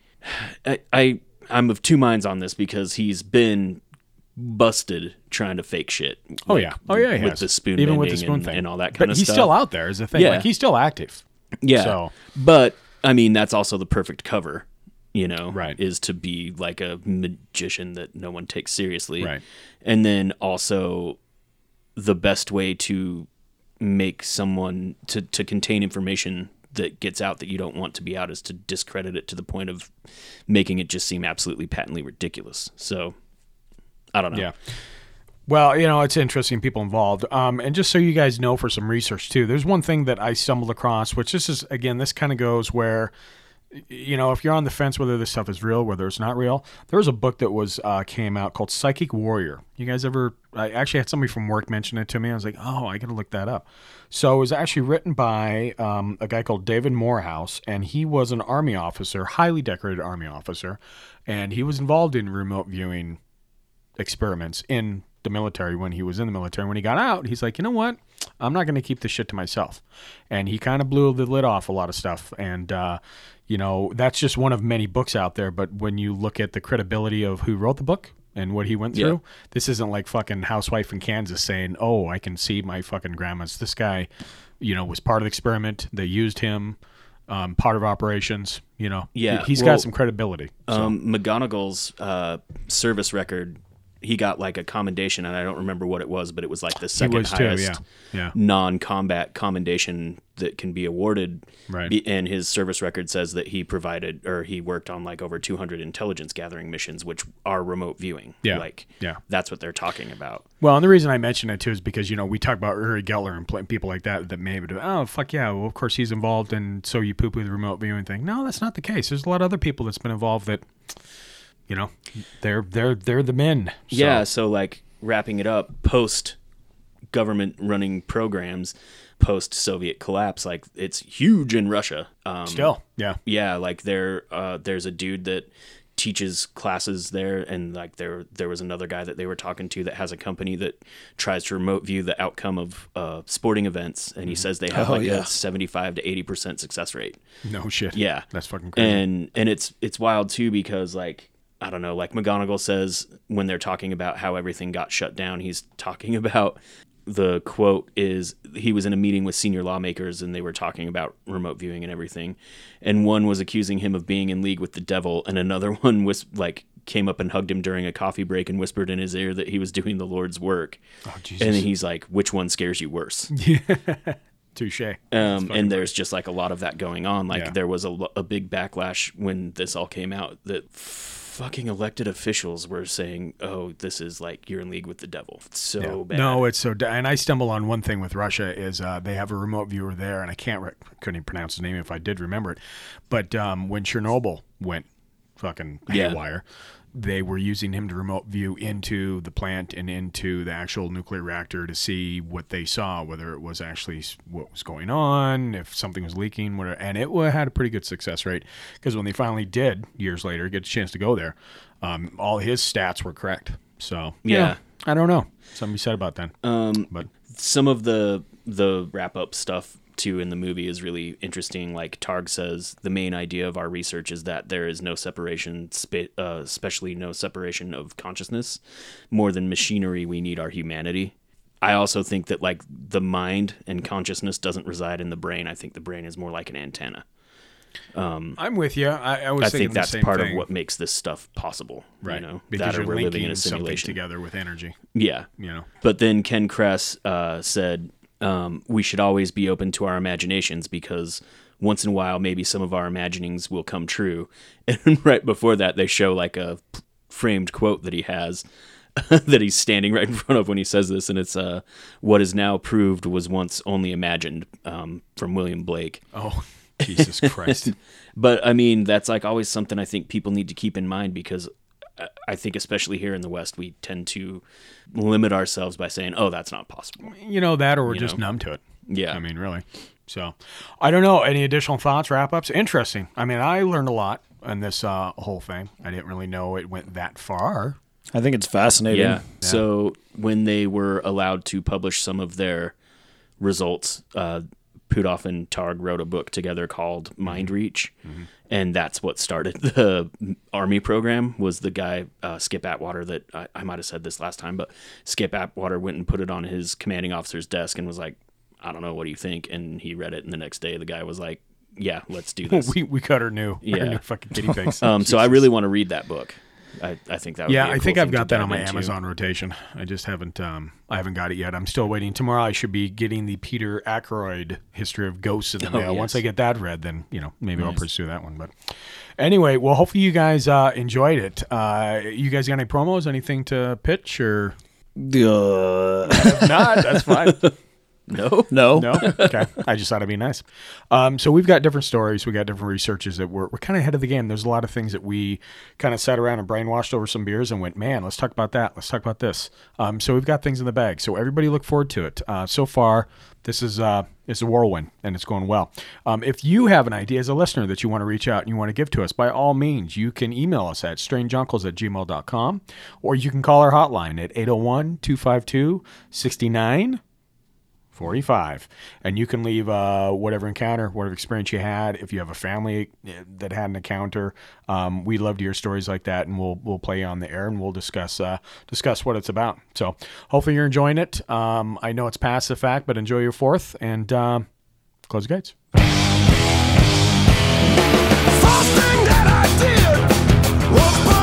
[0.66, 1.20] I, I
[1.50, 3.82] I'm of two minds on this because he's been
[4.38, 6.20] busted trying to fake shit.
[6.48, 7.40] Oh like, yeah, oh yeah, with has.
[7.40, 9.28] the spoon even with the spoon and, thing and all that But kind of he's
[9.28, 9.36] stuff.
[9.36, 9.88] He's still out there.
[9.88, 10.22] Is the thing?
[10.22, 10.30] Yeah.
[10.32, 11.24] Like he's still active.
[11.62, 11.84] Yeah.
[11.84, 14.66] So But I mean, that's also the perfect cover,
[15.14, 15.80] you know, Right.
[15.80, 19.24] is to be like a magician that no one takes seriously.
[19.24, 19.41] Right.
[19.82, 21.18] And then also
[21.95, 23.28] the best way to
[23.80, 28.16] make someone to, to contain information that gets out that you don't want to be
[28.16, 29.91] out is to discredit it to the point of
[30.47, 32.70] making it just seem absolutely patently ridiculous.
[32.78, 33.14] So
[34.14, 34.39] I don't know.
[34.41, 34.51] Yeah.
[35.47, 37.26] Well, you know, it's interesting people involved.
[37.32, 40.22] Um, and just so you guys know for some research too, there's one thing that
[40.22, 43.12] I stumbled across, which this is again, this kind of goes where,
[43.88, 46.36] you know, if you're on the fence whether this stuff is real, whether it's not
[46.36, 49.61] real, there was a book that was uh, came out called Psychic Warrior.
[49.76, 50.36] You guys ever?
[50.53, 52.32] I actually had somebody from work mention it to me.
[52.32, 53.67] I was like, oh, I got to look that up.
[54.09, 58.32] So it was actually written by um, a guy called David Morehouse, and he was
[58.32, 60.80] an army officer, highly decorated army officer,
[61.26, 63.19] and he was involved in remote viewing
[63.97, 66.67] experiments in the military when he was in the military.
[66.67, 67.97] When he got out, he's like, you know what?
[68.39, 69.82] I'm not going to keep this shit to myself.
[70.30, 72.34] And he kind of blew the lid off a lot of stuff.
[72.38, 72.99] And, uh,
[73.47, 75.51] you know, that's just one of many books out there.
[75.51, 78.76] But when you look at the credibility of who wrote the book and what he
[78.76, 79.07] went Yeah.
[79.07, 83.13] through, this isn't like fucking housewife in Kansas saying, oh, I can see my fucking
[83.13, 83.57] grandma's.
[83.57, 84.07] This guy,
[84.59, 85.88] you know, was part of the experiment.
[85.91, 86.78] They used him,
[87.28, 89.09] um, part of operations, you know.
[89.13, 90.49] Yeah, He's well, got some credibility.
[90.69, 90.82] So.
[90.84, 93.57] Um, McMoneagle's uh, service record,
[94.02, 96.64] he got like a commendation, and I don't remember what it was, but it was
[96.64, 97.82] like the second was too, highest
[98.12, 98.20] yeah.
[98.20, 98.32] Yeah.
[98.34, 101.43] non-combat commendation that can be awarded.
[101.70, 102.02] Right.
[102.08, 105.80] And his service record says that he provided or he worked on like over 200
[105.80, 108.34] intelligence gathering missions, which are remote viewing.
[108.41, 108.58] Yeah.
[108.58, 109.18] Like, Yeah.
[109.30, 110.45] that's what they're talking about.
[110.62, 112.76] Well, and the reason I mention it too is because you know we talk about
[112.78, 115.95] Uri Geller and pl- people like that that maybe oh fuck yeah, well of course
[115.97, 118.26] he's involved, and so you poo poo the remote viewing thing.
[118.26, 119.10] No, that's not the case.
[119.10, 120.62] There's a lot of other people that's been involved that,
[121.68, 121.89] you know,
[122.41, 123.68] they're they're they're the men.
[123.68, 126.36] So- Yeah, so like wrapping it up, post
[127.12, 128.74] government running programs,
[129.20, 132.07] post Soviet collapse, like it's huge in Russia.
[132.26, 133.16] Um, Still, yeah.
[133.26, 133.55] yeah.
[133.55, 135.51] Like there, uh, there's a dude that
[135.97, 139.84] teaches classes there, and like there, there was another guy that they were talking to
[139.84, 140.84] that has a company that
[141.18, 144.89] tries to remote view the outcome of uh, sporting events, and he says they have
[144.89, 145.16] Oh, like yeah.
[145.20, 147.18] a 75 to 80 percent success rate.
[147.43, 147.95] No shit.
[147.95, 148.89] Yeah, That's fucking crazy.
[148.89, 151.30] And and it's it's wild too because like
[151.62, 155.39] I don't know, like McMoneagle says when they're talking about how everything got shut down,
[155.39, 156.59] he's talking about
[157.05, 160.88] the quote is he was in a meeting with senior lawmakers and they were talking
[160.88, 162.36] about remote viewing and everything,
[162.82, 166.03] and one was accusing him of being in league with the devil, and another one
[166.03, 169.14] was like came up and hugged him during a coffee break and whispered in his
[169.16, 170.80] ear that he was doing the Lord's work.
[171.05, 171.16] Oh.
[171.39, 173.32] And he's like, "Which one scares you worse?"
[174.55, 174.82] Touche.
[175.12, 177.28] Um, and there's just like a lot of that going on.
[177.28, 177.49] Like Yeah.
[177.51, 180.70] there was a, a big backlash when this all came out that
[181.42, 185.42] fucking elected officials were saying, "Oh, this is like you're in league with the devil."
[185.46, 186.18] It's so bad.
[186.18, 186.74] No, it's so.
[186.86, 189.96] And I stumble on one thing with Russia is uh, they have a remote viewer
[189.96, 192.60] there, and I can't re- couldn't even pronounce his name if I did remember it.
[193.10, 194.86] But um, when Chernobyl went
[195.38, 196.14] fucking Yeah.
[196.94, 201.22] They were using him to remote view into the plant and into the actual nuclear
[201.22, 205.74] reactor to see what they saw, whether it was actually what was going on, if
[205.74, 206.80] something was leaking, whatever.
[206.80, 210.50] And it had a pretty good success rate because when they finally did years later
[210.50, 211.36] get a chance to go there,
[211.82, 213.54] um, all his stats were correct.
[213.80, 214.58] So Yeah.
[214.86, 215.28] I don't know.
[215.54, 216.32] Something you said about that.
[216.44, 221.18] Um, but some of the the wrap up stuff too in the movie is really
[221.22, 221.74] interesting.
[221.74, 225.72] Like Targ says, the main idea of our research is that there is no separation,
[225.72, 228.60] spa- uh, especially no separation of consciousness.
[229.10, 231.16] More than machinery, we need our humanity.
[231.62, 235.48] I also think that like the mind and consciousness doesn't reside in the brain.
[235.48, 237.06] I think the brain is more like an antenna.
[237.96, 238.89] Um, I'm with you.
[238.89, 240.32] I, I was I think that's part thing.
[240.32, 241.86] of what makes this stuff possible.
[242.02, 242.22] Right.
[242.22, 244.76] You know, Because that you're we're living in a simulation together with energy.
[244.94, 245.26] Yeah.
[245.38, 245.66] You know.
[245.82, 250.67] But then Ken Kress uh, said um, we should always be open to our imaginations
[250.67, 251.22] because
[251.59, 254.30] once in a while maybe some of our imaginings will come true.
[254.86, 256.57] And right before that, they show like a
[257.09, 258.43] framed quote that he has.
[259.09, 261.61] that he's standing right in front of when he says this, and it's uh,
[262.01, 266.01] "What is now proved was once only imagined," um, from William Blake.
[266.13, 266.43] Oh,
[266.82, 267.72] Jesus Christ!
[268.17, 271.13] but I mean, that's like always something I think people need to keep in mind
[271.13, 271.47] because
[271.97, 274.41] I- I think, especially here in the West, we tend to
[274.94, 278.18] limit ourselves by saying, "Oh, that's not possible." You know that, or we're You just
[278.18, 278.28] know?
[278.28, 278.62] numb to it.
[278.88, 279.14] Yeah.
[279.14, 279.64] I mean, really.
[280.08, 280.34] So,
[280.82, 281.22] I don't know.
[281.22, 282.50] Any additional thoughts, wrap ups?
[282.50, 283.08] Interesting.
[283.16, 285.70] I mean, I learned a lot in this uh, whole thing.
[285.86, 287.78] I didn't really know it went that far.
[288.14, 289.06] I think it's fascinating.
[289.06, 289.22] Yeah.
[289.39, 292.74] So when they were allowed to publish some of their
[293.39, 294.42] results, uh,
[294.89, 297.94] Puthoff and Targ wrote a book together called Mind Reach,
[298.52, 300.10] and that's what started the
[300.54, 301.34] Army program.
[301.39, 304.58] Was the guy uh, Skip Atwater that I, I might have said this last time,
[304.58, 304.70] but
[305.06, 308.18] Skip Atwater went and put it on his commanding officer's desk and was like,
[308.62, 310.78] "I don't know, what do you think?" And he read it, and the next day
[310.78, 311.41] the guy was like,
[311.78, 314.84] "Yeah, let's do this." we we cut her new, yeah, our new fucking kitty pigs.
[314.84, 316.36] um, so I really want to read that book.
[316.82, 318.49] I, I think that would yeah, be a I cool think I've got that on
[318.49, 318.69] my into.
[318.69, 319.53] Amazon rotation.
[319.76, 321.53] I just haven't um I haven't got it yet.
[321.55, 322.13] I'm still waiting.
[322.13, 325.95] Tomorrow I should be getting the Peter Ackroyd History of Ghosts in the Oh, mail.
[325.95, 326.15] Once.
[326.15, 328.38] I get that read, then you know maybe I'll pursue that one.
[328.38, 328.51] But
[329.17, 331.43] anyway, well, hopefully you guys uh, enjoyed it.
[331.51, 333.07] Uh, you guys got any promos?
[333.07, 334.53] Anything to pitch or?
[334.97, 337.34] Uh, If not, that's fine.
[338.12, 338.93] No, no, no.
[339.20, 340.43] Okay, I just thought it'd be nice.
[340.89, 342.26] Um, so we've got different stories.
[342.26, 344.28] We got different researches that we're we're kind of ahead of the game.
[344.28, 345.39] There's a lot of things that we
[345.78, 348.51] kind of sat around and brainwashed over some beers and went, man, let's talk about
[348.53, 348.74] that.
[348.76, 349.49] Let's talk about this.
[349.80, 351.01] Um, so we've got things in the bag.
[351.01, 352.22] So everybody look forward to it.
[352.28, 353.07] Uh, so far,
[353.43, 355.72] this is uh, it's a whirlwind and it's going well.
[356.05, 358.43] Um, if you have an idea as a listener that you want to reach out
[358.43, 360.97] and you want to give to us, by all means, you can email us at
[360.97, 362.62] strangeuncles at gmail.com
[363.01, 367.01] or you can call our hotline at 801 252 69
[367.92, 368.68] 45
[369.04, 371.98] and you can leave uh, whatever encounter whatever experience you had.
[371.98, 374.34] If you have a family eh, that had an encounter
[374.68, 377.48] um, we love to hear stories like that and we'll we'll play on the air
[377.48, 378.38] and we'll discuss uh,
[378.68, 379.60] discuss what it's about.
[379.76, 379.96] So
[380.30, 381.30] hopefully you're enjoying it.
[381.30, 384.48] Um, i know it's past the fact but enjoy your fourth and um,
[385.08, 385.54] close the gates.
[388.42, 391.20] First thing that I did was